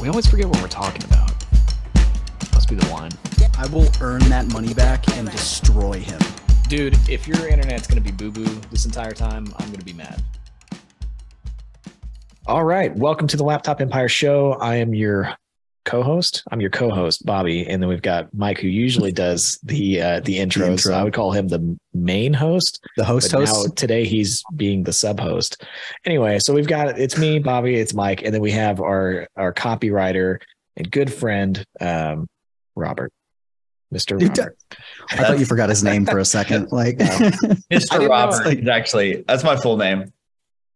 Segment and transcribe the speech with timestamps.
[0.00, 1.30] We always forget what we're talking about.
[2.54, 3.10] Must be the wine.
[3.58, 6.18] I will earn that money back and destroy him.
[6.68, 10.22] Dude, if your internet's gonna be boo boo this entire time, I'm gonna be mad.
[12.46, 12.96] All right.
[12.96, 14.52] Welcome to the Laptop Empire Show.
[14.54, 15.36] I am your
[15.90, 16.44] co-host.
[16.52, 20.38] I'm your co-host, Bobby, and then we've got Mike, who usually does the uh, the
[20.38, 20.68] intros.
[20.68, 20.76] intro.
[20.76, 22.80] So I would call him the main host.
[22.96, 23.76] The host But now host.
[23.76, 25.64] today he's being the sub host.
[26.04, 29.52] Anyway, so we've got it's me, Bobby, it's Mike, and then we have our our
[29.52, 30.38] copywriter
[30.76, 32.28] and good friend, um,
[32.76, 33.12] Robert,
[33.90, 34.56] Mister Robert.
[35.10, 36.70] I thought you forgot his name for a second.
[36.70, 36.98] Like,
[37.72, 38.08] Mr.
[38.08, 38.50] Robert know.
[38.50, 40.12] is actually that's my full name.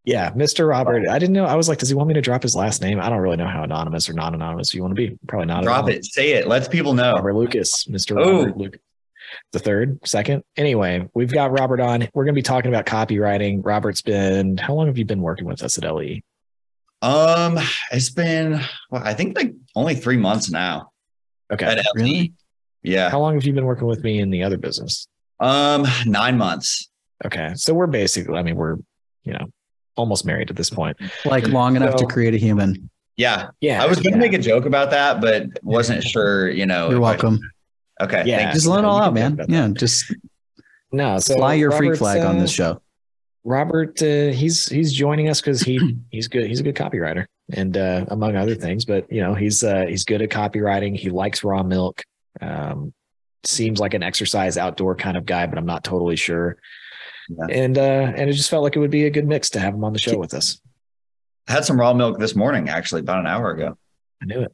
[0.04, 1.08] Yeah, Mister Robert.
[1.08, 1.46] I didn't know.
[1.46, 3.00] I was like, does he want me to drop his last name?
[3.00, 5.18] I don't really know how anonymous or non anonymous you want to be.
[5.26, 5.64] Probably not.
[5.64, 6.04] Drop it.
[6.04, 6.46] Say it.
[6.46, 7.14] Let people know.
[7.14, 8.20] Robert Lucas, Mr.
[8.22, 8.40] Oh.
[8.40, 8.80] Robert Lucas.
[9.52, 10.44] The third, second.
[10.56, 12.06] Anyway, we've got Robert on.
[12.12, 13.60] We're going to be talking about copywriting.
[13.64, 15.84] Robert's been, how long have you been working with us at?
[15.84, 16.20] LE?
[17.02, 17.58] Um,
[17.90, 18.60] it's been
[18.90, 20.90] well, I think like only three months now.
[21.52, 21.66] Okay.
[21.66, 21.84] At LE.
[21.96, 22.32] Really?
[22.82, 23.10] Yeah.
[23.10, 25.08] How long have you been working with me in the other business?
[25.40, 26.90] Um, nine months.
[27.24, 27.52] Okay.
[27.56, 28.76] So we're basically, I mean, we're,
[29.24, 29.46] you know,
[29.96, 30.96] almost married at this point.
[31.24, 32.90] like long enough So- to create a human.
[33.16, 33.50] Yeah.
[33.60, 33.82] Yeah.
[33.82, 34.22] I was gonna yeah.
[34.22, 36.88] make a joke about that, but wasn't sure, you know.
[36.88, 37.40] You're if I- welcome.
[38.00, 38.24] okay.
[38.26, 38.38] Yeah.
[38.38, 38.54] thank.
[38.54, 39.38] Just let it all out, man.
[39.48, 39.74] Yeah, that.
[39.74, 40.12] just
[40.90, 41.18] No.
[41.20, 42.80] So fly your freak Robert's, flag on uh, this show.
[43.44, 45.78] Robert, uh, he's he's joining us because he
[46.10, 46.46] he's good.
[46.46, 48.84] He's a good copywriter, and uh, among other things.
[48.84, 50.96] But you know, he's uh, he's good at copywriting.
[50.96, 52.02] He likes raw milk.
[52.40, 52.92] Um,
[53.44, 56.56] seems like an exercise outdoor kind of guy, but I'm not totally sure.
[57.28, 57.46] Yeah.
[57.50, 57.80] And uh,
[58.16, 59.92] and it just felt like it would be a good mix to have him on
[59.92, 60.60] the show with us.
[61.48, 63.76] I had some raw milk this morning, actually, about an hour ago.
[64.22, 64.52] I knew it.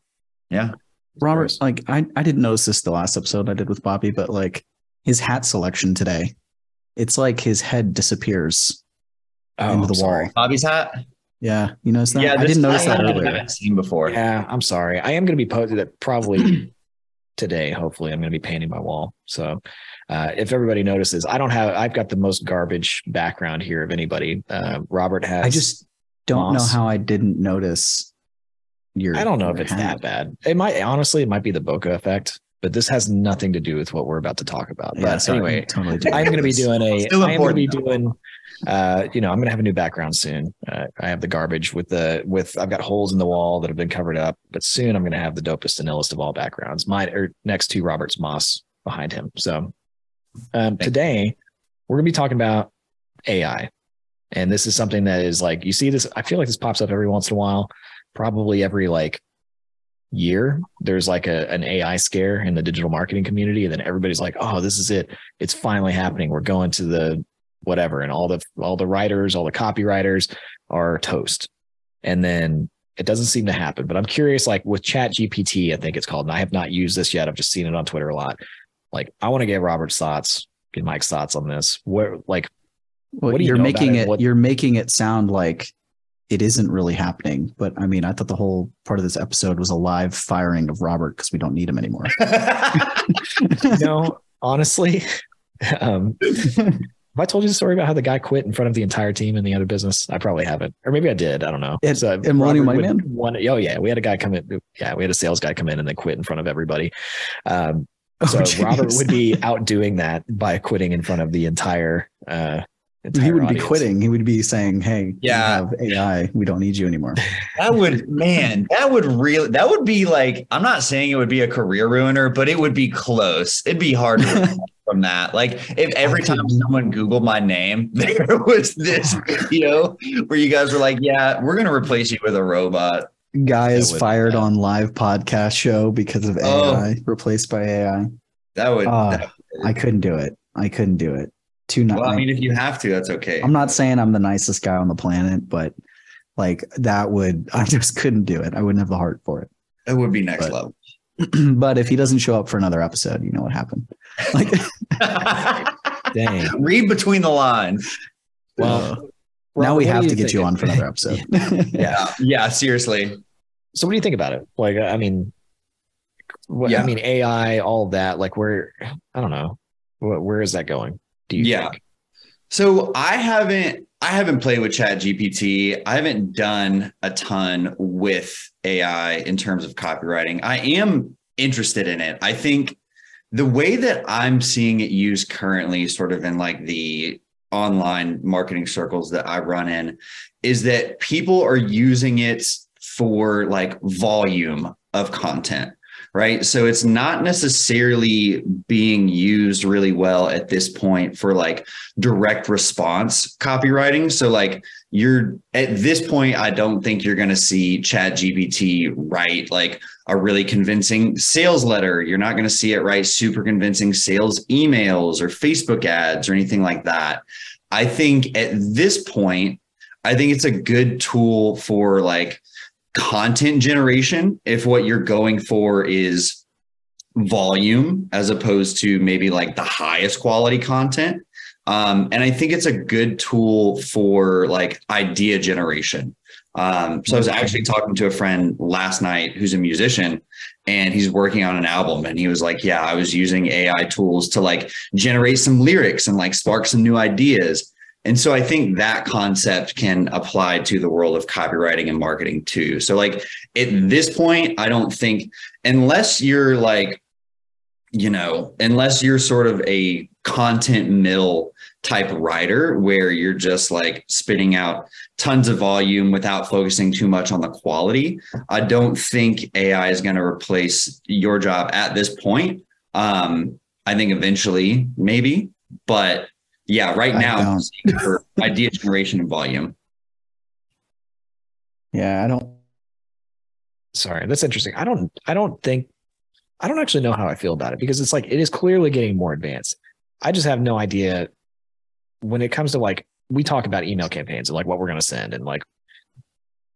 [0.50, 0.72] Yeah.
[1.20, 4.28] Robert, like I, I didn't notice this the last episode I did with Bobby, but
[4.28, 4.64] like
[5.04, 6.34] his hat selection today,
[6.96, 8.82] it's like his head disappears
[9.58, 10.24] Oh, into the I'm sorry.
[10.26, 10.32] wall.
[10.36, 11.04] Bobby's hat.
[11.40, 12.22] Yeah, you noticed that?
[12.22, 13.46] Yeah, I didn't notice that haven't earlier.
[13.48, 14.10] seen before.
[14.10, 15.00] Yeah, I'm sorry.
[15.00, 16.72] I am going to be posted that probably
[17.36, 17.70] today.
[17.70, 19.14] Hopefully, I'm going to be painting my wall.
[19.26, 19.60] So,
[20.10, 21.72] uh, if everybody notices, I don't have.
[21.74, 24.42] I've got the most garbage background here of anybody.
[24.50, 25.46] Uh, Robert has.
[25.46, 25.86] I just
[26.26, 26.72] don't moss.
[26.72, 28.12] know how I didn't notice
[28.96, 29.16] your.
[29.16, 29.78] I don't know if it's hat.
[29.78, 30.36] that bad.
[30.44, 33.76] It might honestly, it might be the bokeh effect, but this has nothing to do
[33.76, 34.94] with what we're about to talk about.
[34.96, 36.12] Yeah, but sorry, anyway, totally.
[36.12, 37.00] I'm going to be doing a.
[37.02, 38.14] Still I am going to be important, doing.
[38.66, 40.52] Uh, you know, I'm going to have a new background soon.
[40.66, 42.58] Uh, I have the garbage with the with.
[42.58, 45.12] I've got holes in the wall that have been covered up, but soon I'm going
[45.12, 46.88] to have the dopest and illest of all backgrounds.
[46.88, 49.30] Mine or next to Robert's Moss behind him.
[49.36, 49.72] So,
[50.54, 51.36] um, today
[51.88, 52.70] we're going to be talking about
[53.26, 53.70] AI,
[54.32, 56.06] and this is something that is like you see this.
[56.14, 57.68] I feel like this pops up every once in a while,
[58.14, 59.20] probably every like
[60.12, 60.60] year.
[60.80, 64.36] There's like a an AI scare in the digital marketing community and then everybody's like
[64.40, 65.10] oh this is it.
[65.38, 66.30] It's finally happening.
[66.30, 67.24] We're going to the
[67.62, 68.00] whatever.
[68.00, 70.34] And all the all the writers all the copywriters
[70.68, 71.48] are toast.
[72.02, 73.86] And then it doesn't seem to happen.
[73.86, 76.72] But i'm curious like with chat gpt i think it's called and i have not
[76.72, 77.28] used this yet.
[77.28, 78.38] I've just seen it on twitter a lot
[78.92, 82.48] like i want to get robert's thoughts get mike's thoughts on this where like
[83.12, 84.02] Well, what do you you're know making about it?
[84.02, 84.08] it.
[84.08, 85.66] What- You're making it sound like
[86.28, 87.52] it isn't really happening.
[87.58, 90.70] But I mean, I thought the whole part of this episode was a live firing
[90.70, 92.04] of Robert because we don't need him anymore.
[93.80, 95.02] no, honestly
[95.80, 96.78] um have
[97.18, 99.12] I told you the story about how the guy quit in front of the entire
[99.12, 100.08] team in the other business?
[100.08, 101.42] I probably haven't, or maybe I did.
[101.42, 101.76] I don't know.
[101.82, 102.98] At- So at Millennium Robert Money Man?
[103.12, 104.48] One, oh yeah, we had a guy come in.
[104.78, 106.92] Yeah, we had a sales guy come in and then quit in front of everybody.
[107.44, 107.88] Um,
[108.28, 108.62] so geez.
[108.62, 112.08] Robert would be outdoing that by quitting in front of the entire.
[112.26, 112.62] Uh,
[113.18, 113.98] he wouldn't be quitting.
[114.02, 115.62] He would be saying, "Hey, Yeah.
[115.62, 116.30] we have AI.
[116.34, 117.14] We don't need you anymore."
[117.56, 121.30] That would, man, that would really, that would be like, I'm not saying it would
[121.30, 123.62] be a career ruiner, but it would be close.
[123.64, 124.22] It'd be hard
[124.84, 125.32] from that.
[125.34, 129.96] Like, if every time someone Googled my name, there was this video
[130.26, 133.12] where you guys were like, yeah, we're going to replace you with a robot.
[133.44, 134.40] Guy is fired yeah.
[134.40, 136.74] on live podcast show because of Oh.
[136.74, 138.06] AI, replaced by AI.
[138.56, 139.30] That would, Ah, that-
[139.64, 140.36] I couldn't do it.
[140.56, 141.32] I couldn't do it.
[141.68, 142.00] Too not.
[142.00, 143.40] well, I mean, if you have to, that's okay.
[143.40, 145.72] I'm not saying I'm the nicest guy on the planet, but
[146.36, 148.54] like that would I just couldn't do it.
[148.54, 149.50] I wouldn't have the heart for it.
[149.86, 150.74] It would be next But- level.
[151.60, 153.86] but if he doesn't show up for another episode, you know what happened.
[154.34, 154.48] Like
[156.14, 156.48] Dang.
[156.60, 157.96] Read between the lines.
[158.58, 159.09] Well,
[159.60, 161.24] now we have to get you on for another episode.
[161.72, 162.12] Yeah.
[162.18, 163.16] Yeah, seriously.
[163.74, 164.46] So what do you think about it?
[164.56, 165.32] Like, I mean,
[166.48, 166.82] what, Yeah.
[166.82, 168.18] I mean, AI, all that.
[168.18, 168.72] Like, where
[169.14, 169.58] I don't know,
[169.98, 170.98] where, where is that going?
[171.28, 171.70] Do you Yeah.
[171.70, 171.82] think?
[172.50, 175.82] So I haven't I haven't played with Chat GPT.
[175.84, 178.34] I haven't done a ton with
[178.64, 180.40] AI in terms of copywriting.
[180.42, 182.18] I am interested in it.
[182.22, 182.78] I think
[183.30, 188.66] the way that I'm seeing it used currently, sort of in like the online marketing
[188.66, 189.98] circles that I run in,
[190.42, 192.44] is that people are using it
[192.80, 195.72] for like volume of content
[196.12, 196.44] right?
[196.44, 201.66] So it's not necessarily being used really well at this point for like
[201.98, 204.10] direct response copywriting.
[204.10, 208.92] So like you're at this point, I don't think you're going to see Chat GPT
[208.96, 212.02] write like a really convincing sales letter.
[212.02, 216.34] You're not going to see it write super convincing sales emails or Facebook ads or
[216.34, 217.22] anything like that.
[217.70, 219.60] I think at this point,
[220.02, 222.40] I think it's a good tool for like
[222.94, 226.44] content generation if what you're going for is
[227.16, 231.22] volume as opposed to maybe like the highest quality content.
[231.66, 236.16] Um, and i think it's a good tool for like idea generation.
[236.56, 240.20] Um, so i was actually talking to a friend last night who's a musician
[240.66, 243.84] and he's working on an album and he was like yeah i was using ai
[243.84, 247.72] tools to like generate some lyrics and like spark some new ideas
[248.04, 252.44] and so I think that concept can apply to the world of copywriting and marketing
[252.44, 252.80] too.
[252.80, 253.22] So like
[253.56, 255.30] at this point, I don't think
[255.64, 257.02] unless you're like,
[257.92, 261.50] you know, unless you're sort of a content mill
[261.82, 264.86] type writer where you're just like spitting out
[265.18, 268.18] tons of volume without focusing too much on the quality,
[268.48, 272.62] I don't think AI is going to replace your job at this point.
[272.94, 275.50] Um, I think eventually, maybe,
[275.86, 276.28] but
[276.70, 277.60] yeah, right I now I'm don't.
[277.60, 279.74] seeing for idea generation and volume.
[281.92, 282.56] Yeah, I don't.
[283.94, 284.74] Sorry, that's interesting.
[284.76, 285.10] I don't.
[285.26, 285.88] I don't think.
[286.60, 288.90] I don't actually know how I feel about it because it's like it is clearly
[288.90, 289.76] getting more advanced.
[290.22, 291.28] I just have no idea
[292.20, 294.98] when it comes to like we talk about email campaigns and like what we're going
[294.98, 295.62] to send and like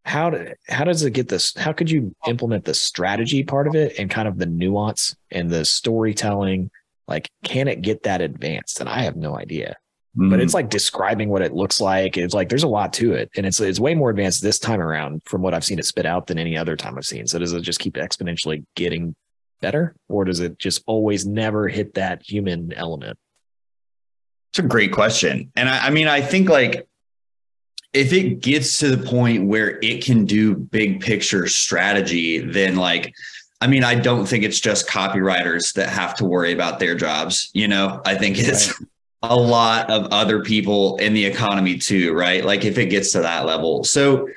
[0.05, 3.75] how do, how does it get this how could you implement the strategy part of
[3.75, 6.71] it and kind of the nuance and the storytelling
[7.09, 9.77] like can it get that advanced and i have no idea
[10.17, 10.55] but it's mm.
[10.55, 13.59] like describing what it looks like it's like there's a lot to it and it's
[13.59, 16.39] it's way more advanced this time around from what i've seen it spit out than
[16.39, 19.15] any other time i've seen so does it just keep exponentially getting
[19.61, 23.19] better or does it just always never hit that human element
[24.51, 25.51] It's a great question.
[25.57, 26.87] And I, I mean, I think like
[27.95, 33.15] if it gets to the point where it can do big picture strategy, then like,
[33.61, 37.51] I mean, I don't think it's just copywriters that have to worry about their jobs.
[37.55, 38.75] You know, I think it's
[39.31, 42.45] a lot of other people in the economy too, right?
[42.45, 43.85] Like if it gets to that level.
[43.85, 44.29] So,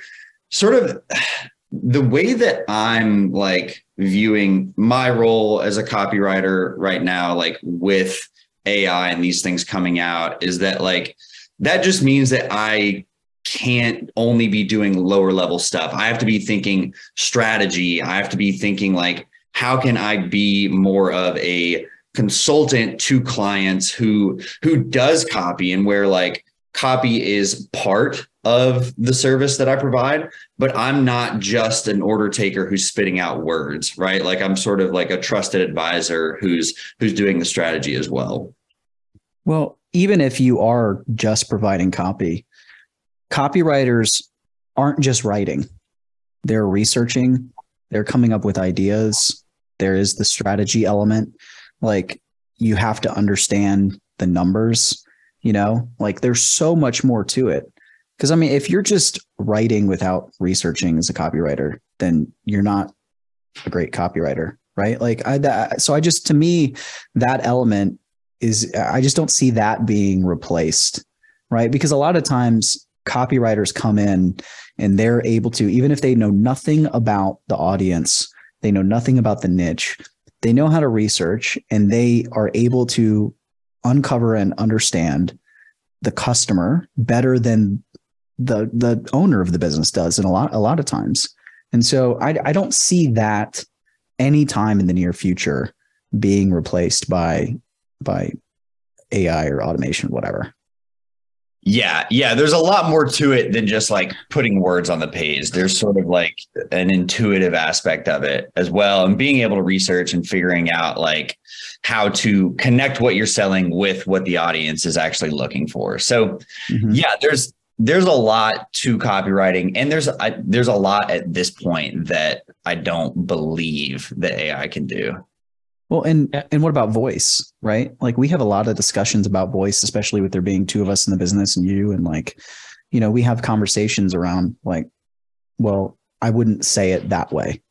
[0.49, 1.01] sort of
[1.71, 8.17] the way that I'm like viewing my role as a copywriter right now, like with
[8.65, 11.17] AI and these things coming out, is that like
[11.59, 13.05] that just means that I
[13.43, 15.93] can't only be doing lower level stuff.
[15.93, 18.01] I have to be thinking strategy.
[18.01, 21.85] I have to be thinking like, how can I be more of a
[22.17, 26.43] consultant to clients who who does copy and where like
[26.73, 32.27] copy is part of the service that I provide, but I'm not just an order
[32.27, 34.25] taker who's spitting out words, right?
[34.25, 38.51] Like I'm sort of like a trusted advisor who's who's doing the strategy as well.
[39.45, 42.47] Well, even if you are just providing copy,
[43.29, 44.23] copywriters
[44.75, 45.69] aren't just writing,
[46.43, 47.53] they're researching,
[47.91, 49.43] they're coming up with ideas.
[49.77, 51.35] There is the strategy element.
[51.81, 52.21] Like
[52.57, 55.03] you have to understand the numbers,
[55.41, 57.71] you know, like there's so much more to it.
[58.17, 62.91] Because I mean, if you're just writing without researching as a copywriter, then you're not
[63.65, 64.99] a great copywriter, right?
[64.99, 66.75] Like I, that, so I just, to me,
[67.15, 67.99] that element
[68.39, 71.05] is I just don't see that being replaced,
[71.49, 71.71] right?
[71.71, 74.37] Because a lot of times copywriters come in
[74.77, 78.31] and they're able to, even if they know nothing about the audience,
[78.61, 79.97] they know nothing about the niche,
[80.41, 83.33] they know how to research and they are able to
[83.83, 85.37] uncover and understand
[86.01, 87.83] the customer better than
[88.37, 91.27] the the owner of the business does and a lot a lot of times.
[91.73, 93.63] And so I I don't see that
[94.19, 95.73] anytime in the near future
[96.17, 97.55] being replaced by
[98.01, 98.33] by
[99.11, 100.53] AI or automation, whatever.
[101.69, 102.33] Yeah, yeah.
[102.33, 105.51] There's a lot more to it than just like putting words on the page.
[105.51, 106.39] There's sort of like
[106.71, 110.97] an intuitive aspect of it as well, and being able to research and figuring out
[110.97, 111.37] like
[111.83, 115.99] how to connect what you're selling with what the audience is actually looking for.
[115.99, 116.95] So Mhm.
[116.95, 121.51] yeah, there's there's a lot to copywriting and there's I, there's a lot at this
[121.51, 125.23] point that I don't believe that AI can do.
[125.89, 127.95] Well, and and what about voice, right?
[128.01, 130.89] Like we have a lot of discussions about voice, especially with there being two of
[130.89, 132.39] us in the business and you, and like,
[132.91, 134.87] you know, we have conversations around like,
[135.57, 137.61] well, I wouldn't say it that way.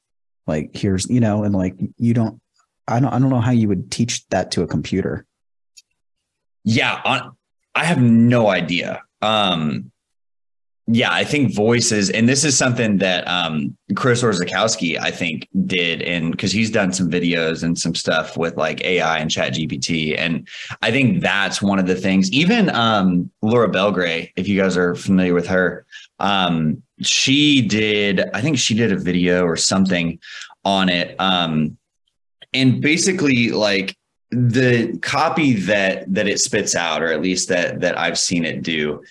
[0.47, 2.41] Like here's, you know, and like you don't,
[2.89, 5.27] I don't, I don't know how you would teach that to a computer.
[6.65, 7.37] Yeah, on,
[7.75, 9.03] I have no idea.
[9.21, 9.91] Um,
[10.89, 16.01] yeah, I think voices, and this is something that um, Chris Orzechowski, I think, did,
[16.03, 20.17] and because he's done some videos and some stuff with like AI and Chat GPT,
[20.17, 20.47] and
[20.83, 22.31] I think that's one of the things.
[22.31, 25.87] Even um, Laura Belgray, if you guys are familiar with her,
[26.21, 30.21] um, she did, I think she did a video or something
[30.65, 31.77] on it, um,
[32.55, 33.97] and basically like
[34.31, 38.63] the copy that that it spits out, or at least that that I've seen it
[38.63, 39.03] do,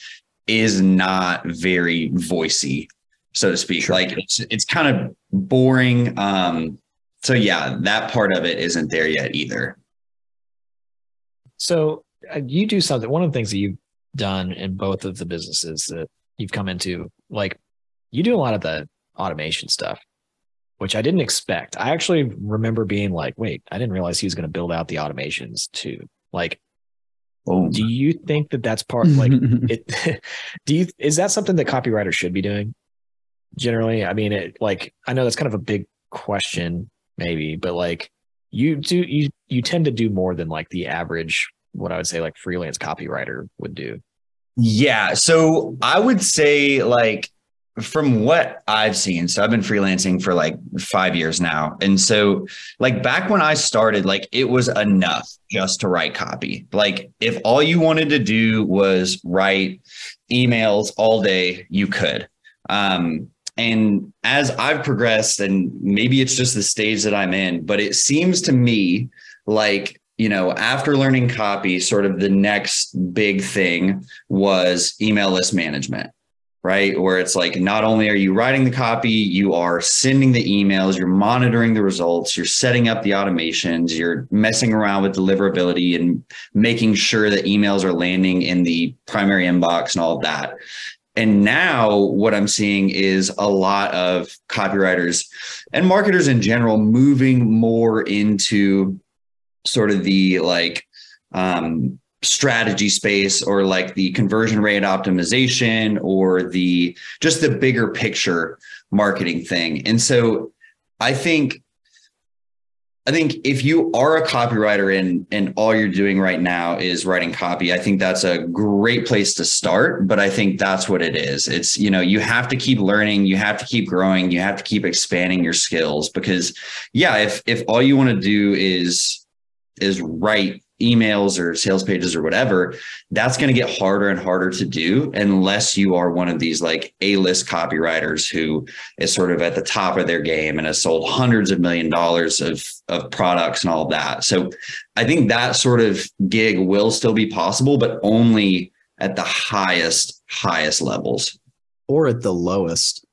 [0.47, 2.87] is not very voicey,
[3.33, 3.83] so to speak.
[3.83, 3.95] Sure.
[3.95, 6.17] Like it's it's kind of boring.
[6.17, 6.79] Um,
[7.23, 9.77] so yeah, that part of it isn't there yet either.
[11.57, 13.09] So uh, you do something.
[13.09, 13.77] One of the things that you've
[14.15, 17.59] done in both of the businesses that you've come into, like
[18.11, 18.87] you do a lot of the
[19.17, 19.99] automation stuff,
[20.77, 21.77] which I didn't expect.
[21.77, 24.87] I actually remember being like, wait, I didn't realize he was going to build out
[24.87, 26.07] the automations too.
[26.31, 26.59] Like
[27.45, 27.69] Boom.
[27.69, 29.31] Do you think that that's part like
[29.69, 30.23] it?
[30.65, 32.73] Do you is that something that copywriters should be doing?
[33.57, 37.73] Generally, I mean, it like I know that's kind of a big question, maybe, but
[37.73, 38.09] like
[38.51, 42.07] you do you you tend to do more than like the average what I would
[42.07, 44.01] say like freelance copywriter would do.
[44.57, 47.29] Yeah, so I would say like
[47.81, 51.77] from what I've seen, so I've been freelancing for like five years now.
[51.81, 52.47] And so,
[52.79, 56.67] like, back when I started, like, it was enough just to write copy.
[56.71, 59.81] Like, if all you wanted to do was write
[60.31, 62.29] emails all day, you could.
[62.69, 67.79] Um, and as I've progressed, and maybe it's just the stage that I'm in, but
[67.79, 69.09] it seems to me
[69.45, 75.53] like you know, after learning copy, sort of the next big thing was email list
[75.53, 76.09] management
[76.65, 76.99] right?
[76.99, 80.97] Where it's like not only are you writing the copy, you are sending the emails,
[80.97, 86.23] you're monitoring the results, you're setting up the automations, you're messing around with deliverability and
[86.55, 90.55] making sure that emails are landing in the primary inbox and all of that.
[91.15, 95.27] And now what I'm seeing is a lot of copywriters
[95.71, 98.99] and marketers in general moving more into
[99.67, 100.83] sort of the like
[101.31, 108.57] um, strategy space or like the conversion rate optimization or the just the bigger picture
[108.91, 109.85] marketing thing.
[109.87, 110.51] And so
[110.99, 111.61] I think
[113.07, 117.05] I think if you are a copywriter and and all you're doing right now is
[117.05, 121.03] writing copy, I think that's a great place to start, but I think that's what
[121.03, 121.47] it is.
[121.47, 124.57] It's you know, you have to keep learning, you have to keep growing, you have
[124.57, 126.57] to keep expanding your skills because
[126.93, 129.23] yeah, if if all you want to do is
[129.79, 132.75] is write emails or sales pages or whatever,
[133.11, 136.61] that's going to get harder and harder to do unless you are one of these
[136.61, 138.67] like A-list copywriters who
[138.97, 141.89] is sort of at the top of their game and has sold hundreds of million
[141.89, 144.23] dollars of, of products and all of that.
[144.23, 144.49] So
[144.95, 150.23] I think that sort of gig will still be possible, but only at the highest,
[150.29, 151.39] highest levels.
[151.87, 153.05] Or at the lowest,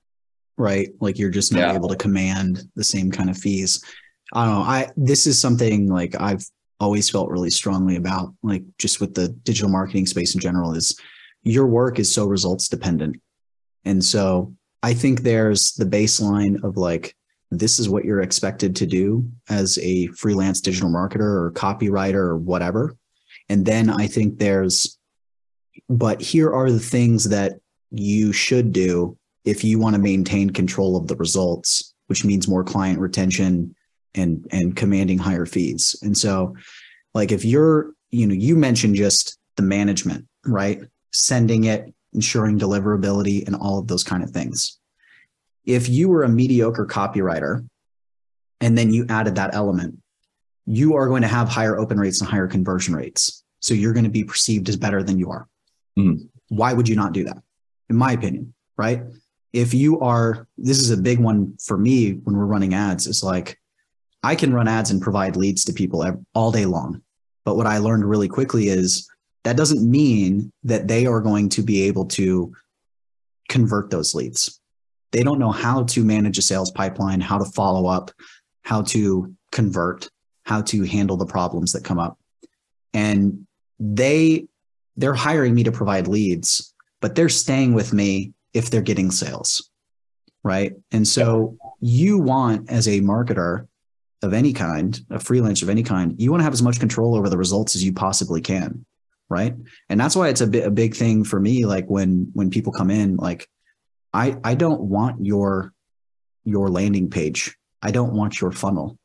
[0.56, 0.88] right?
[1.00, 1.74] Like you're just not yeah.
[1.74, 3.84] able to command the same kind of fees.
[4.32, 4.62] I don't know.
[4.62, 6.44] I this is something like I've
[6.82, 10.98] always felt really strongly about, like just with the digital marketing space in general, is
[11.44, 13.16] your work is so results dependent.
[13.84, 17.14] And so I think there's the baseline of like,
[17.52, 22.36] this is what you're expected to do as a freelance digital marketer or copywriter or
[22.36, 22.96] whatever.
[23.48, 24.98] And then I think there's,
[25.88, 27.52] but here are the things that
[27.90, 32.64] you should do if you want to maintain control of the results, which means more
[32.64, 33.74] client retention,
[34.14, 35.96] and and commanding higher fees.
[36.02, 36.56] And so
[37.14, 40.80] like if you're, you know, you mentioned just the management, right?
[41.12, 44.78] Sending it, ensuring deliverability and all of those kind of things.
[45.64, 47.66] If you were a mediocre copywriter
[48.60, 49.98] and then you added that element,
[50.66, 53.44] you are going to have higher open rates and higher conversion rates.
[53.60, 55.48] So you're going to be perceived as better than you are.
[55.98, 56.28] Mm.
[56.48, 57.38] Why would you not do that?
[57.88, 59.02] In my opinion, right?
[59.52, 63.22] If you are, this is a big one for me when we're running ads, is
[63.22, 63.58] like,
[64.22, 67.02] I can run ads and provide leads to people all day long.
[67.44, 69.08] But what I learned really quickly is
[69.44, 72.52] that doesn't mean that they are going to be able to
[73.48, 74.60] convert those leads.
[75.10, 78.10] They don't know how to manage a sales pipeline, how to follow up,
[78.62, 80.08] how to convert,
[80.44, 82.18] how to handle the problems that come up.
[82.94, 83.46] And
[83.78, 84.46] they
[84.96, 89.70] they're hiring me to provide leads, but they're staying with me if they're getting sales.
[90.44, 90.74] Right.
[90.90, 93.68] And so you want, as a marketer
[94.22, 97.16] of any kind, a freelance of any kind, you want to have as much control
[97.16, 98.84] over the results as you possibly can.
[99.28, 99.54] Right.
[99.88, 101.64] And that's why it's a bit a big thing for me.
[101.64, 103.48] Like when when people come in, like
[104.12, 105.72] I I don't want your
[106.44, 107.56] your landing page.
[107.80, 108.98] I don't want your funnel.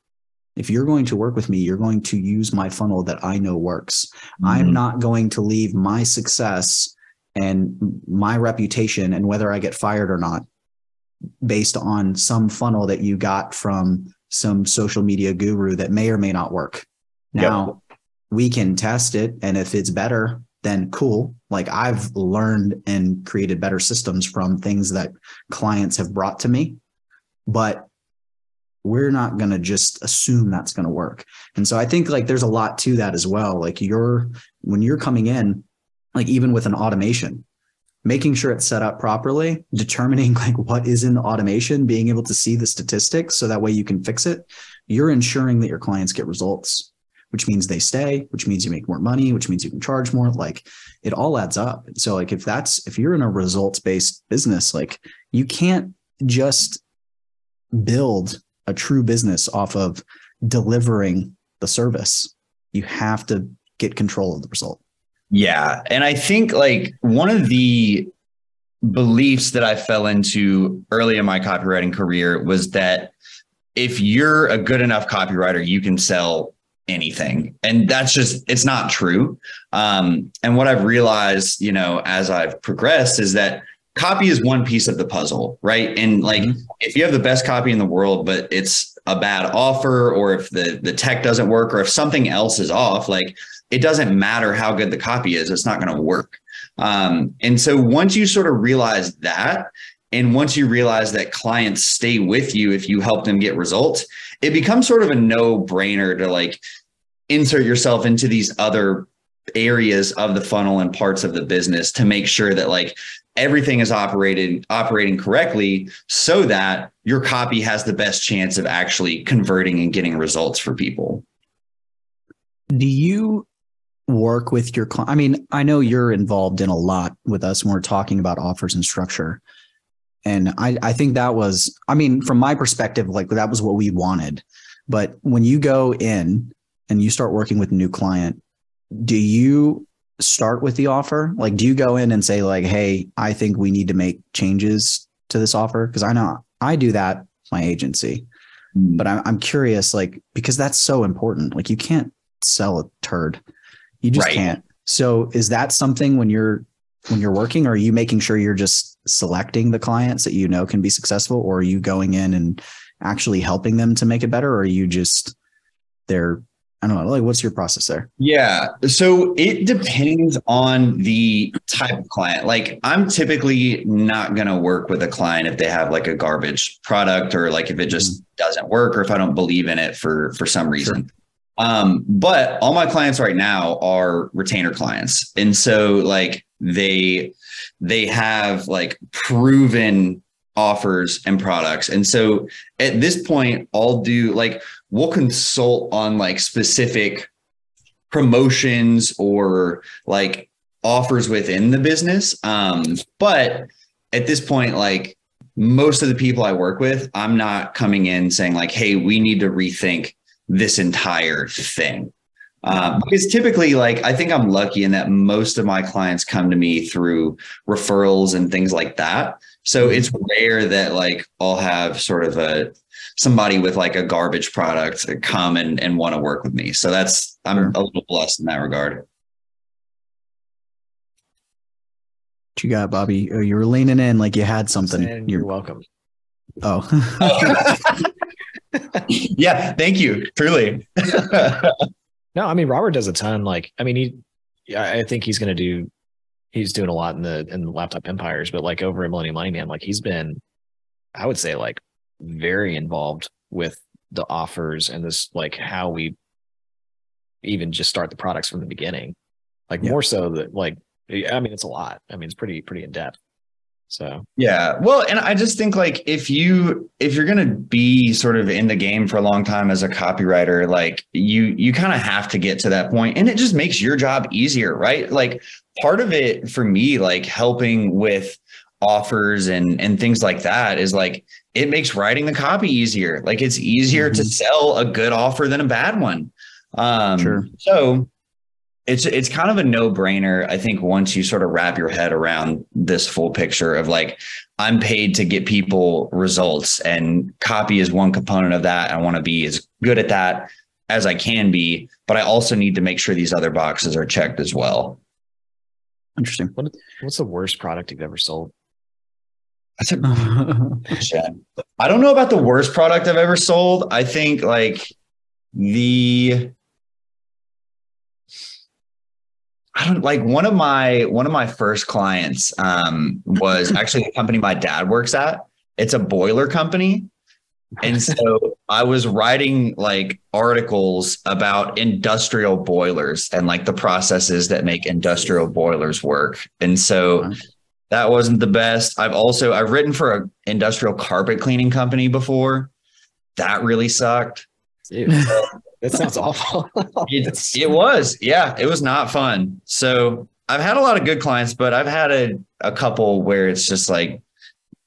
[0.58, 3.38] If you're going to work with me, you're going to use my funnel that I
[3.38, 4.08] know works.
[4.14, 4.46] Mm-hmm.
[4.46, 6.94] I'm not going to leave my success
[7.36, 10.44] and my reputation and whether I get fired or not
[11.46, 16.18] based on some funnel that you got from some social media guru that may or
[16.18, 16.86] may not work.
[17.34, 18.00] Now yep.
[18.32, 19.36] we can test it.
[19.42, 21.36] And if it's better, then cool.
[21.50, 25.12] Like I've learned and created better systems from things that
[25.52, 26.76] clients have brought to me.
[27.46, 27.88] But
[28.84, 31.26] we're not going to just assume that's going to work.
[31.56, 33.60] And so I think like there's a lot to that as well.
[33.60, 34.30] Like you're,
[34.62, 35.64] when you're coming in,
[36.14, 37.44] like even with an automation,
[38.04, 42.24] making sure it's set up properly, determining like what is in the automation, being able
[42.24, 44.42] to see the statistics so that way you can fix it.
[44.88, 46.94] You're ensuring that your clients get results,
[47.32, 50.14] which means they stay, which means you make more money, which means you can charge
[50.14, 50.32] more.
[50.32, 50.66] Like
[51.04, 51.86] it all adds up.
[51.96, 55.00] So like if that's if you're in a results based business, like
[55.32, 55.94] you can't
[56.26, 56.82] just
[57.84, 60.04] build a true business off of
[60.46, 62.34] delivering the service.
[62.72, 64.82] You have to get control of the result.
[65.30, 65.82] Yeah.
[65.88, 68.08] And I think like one of the
[68.92, 73.12] beliefs that I fell into early in my copywriting career was that
[73.76, 76.54] if you're a good enough copywriter, you can sell
[76.88, 77.54] anything.
[77.64, 79.38] And that's just, it's not true.
[79.74, 83.64] Um, and what I've realized, you know, as I've progressed is that
[83.96, 85.98] copy is one piece of the puzzle, right?
[85.98, 86.60] And like mm-hmm.
[86.80, 90.34] if you have the best copy in the world, but it's a bad offer, or
[90.34, 93.38] if the the tech doesn't work, or if something else is off, like
[93.70, 96.40] it doesn't matter how good the copy is, it's not going to work.
[96.78, 99.68] Um, and so once you sort of realize that,
[100.12, 104.06] and once you realize that clients stay with you if you help them get results,
[104.42, 106.60] it becomes sort of a no brainer to like
[107.30, 109.08] insert yourself into these other
[109.56, 112.98] areas of the funnel and parts of the business to make sure that like
[113.36, 119.24] everything is operated operating correctly so that your copy has the best chance of actually
[119.24, 121.24] converting and getting results for people
[122.76, 123.47] do you
[124.08, 127.64] work with your client i mean i know you're involved in a lot with us
[127.64, 129.42] when we're talking about offers and structure
[130.24, 133.76] and i i think that was i mean from my perspective like that was what
[133.76, 134.42] we wanted
[134.88, 136.52] but when you go in
[136.90, 138.42] and you start working with a new client
[139.04, 139.86] do you
[140.20, 141.34] start with the offer?
[141.36, 144.20] Like, do you go in and say, like, hey, I think we need to make
[144.34, 145.88] changes to this offer?
[145.88, 148.26] Because I know I do that my agency,
[148.76, 148.98] mm.
[148.98, 151.56] but I'm, I'm curious, like, because that's so important.
[151.56, 153.40] Like, you can't sell a turd,
[154.02, 154.36] you just right.
[154.36, 154.64] can't.
[154.86, 156.66] So, is that something when you're
[157.10, 160.48] when you're working, or are you making sure you're just selecting the clients that you
[160.48, 162.62] know can be successful, or are you going in and
[163.02, 165.36] actually helping them to make it better, or are you just
[166.08, 166.42] they're
[166.82, 167.10] I don't know.
[167.10, 168.10] Like, what's your process there?
[168.20, 168.68] Yeah.
[168.86, 172.46] So it depends on the type of client.
[172.46, 176.14] Like, I'm typically not going to work with a client if they have like a
[176.14, 178.24] garbage product or like if it just mm-hmm.
[178.38, 181.08] doesn't work or if I don't believe in it for for some reason.
[181.08, 181.17] Sure.
[181.58, 187.34] Um, but all my clients right now are retainer clients, and so like they
[187.82, 190.22] they have like proven
[190.56, 191.88] offers and products.
[191.88, 192.48] And so
[192.80, 197.30] at this point, I'll do like we'll consult on like specific
[198.12, 200.50] promotions or like
[200.84, 202.38] offers within the business.
[202.44, 202.84] Um,
[203.20, 203.68] but
[204.14, 205.18] at this point, like
[205.56, 209.20] most of the people I work with, I'm not coming in saying like, hey, we
[209.20, 210.14] need to rethink
[210.48, 212.14] this entire thing.
[212.64, 216.50] Um, because typically, like I think I'm lucky in that most of my clients come
[216.50, 219.40] to me through referrals and things like that.
[219.64, 222.74] So it's rare that like I'll have sort of a
[223.16, 226.74] somebody with like a garbage product come and, and want to work with me.
[226.74, 229.08] So that's I'm a little blessed in that regard.
[232.56, 233.32] What you got, Bobby?
[233.32, 235.04] Oh, you were leaning in like you had something.
[235.04, 235.84] You're, you're welcome.
[236.64, 236.82] Oh.
[239.08, 240.26] yeah, thank you.
[240.36, 240.88] Truly.
[242.36, 243.44] no, I mean Robert does a ton.
[243.44, 245.90] Like, I mean, he I think he's gonna do
[246.52, 249.36] he's doing a lot in the in the laptop empires, but like over at Millennium
[249.36, 250.42] Money Man, like he's been,
[251.14, 251.80] I would say, like
[252.20, 253.80] very involved with
[254.12, 256.16] the offers and this like how we
[257.44, 259.16] even just start the products from the beginning
[259.70, 259.92] like yeah.
[259.92, 260.78] more so that like
[261.32, 263.20] i mean it's a lot i mean it's pretty pretty in depth
[263.90, 264.78] So Yeah.
[264.82, 268.50] Well, and I just think like if you if you're going to be sort of
[268.50, 272.00] in the game for a long time as a copywriter, like you you kind of
[272.02, 275.10] have to get to that point and it just makes your job easier, right?
[275.12, 275.42] Like
[275.82, 278.38] part of it for me like helping with
[278.82, 281.24] offers and and things like that is like
[281.54, 283.24] it makes writing the copy easier.
[283.26, 284.26] Like it's easier to Mhm.
[284.26, 286.32] sell a good offer than a bad one.
[286.78, 287.48] Um Sure.
[287.58, 288.10] so
[288.88, 292.14] it's it's kind of a no-brainer i think once you sort of wrap your head
[292.14, 294.20] around this full picture of like
[294.58, 299.16] i'm paid to get people results and copy is one component of that i want
[299.16, 300.50] to be as good at that
[300.90, 304.06] as i can be but i also need to make sure these other boxes are
[304.06, 305.00] checked as well
[306.18, 306.50] Interesting.
[307.02, 308.52] what's the worst product you've ever sold?
[309.78, 309.98] that's a
[310.88, 311.46] question.
[311.78, 314.88] i don't know about the worst product i've ever sold i think like
[315.54, 316.52] the
[319.78, 324.12] I don't like one of my one of my first clients um, was actually the
[324.12, 325.46] company my dad works at.
[325.78, 327.06] It's a boiler company.
[327.84, 334.64] And so I was writing like articles about industrial boilers and like the processes that
[334.64, 336.48] make industrial boilers work.
[336.62, 337.32] And so
[337.90, 339.00] that wasn't the best.
[339.00, 342.72] I've also I've written for an industrial carpet cleaning company before.
[343.36, 344.48] That really sucked.
[345.82, 346.70] That sounds awful.
[347.10, 349.62] It, it was, yeah, it was not fun.
[349.66, 353.48] So I've had a lot of good clients, but I've had a, a couple where
[353.50, 354.22] it's just like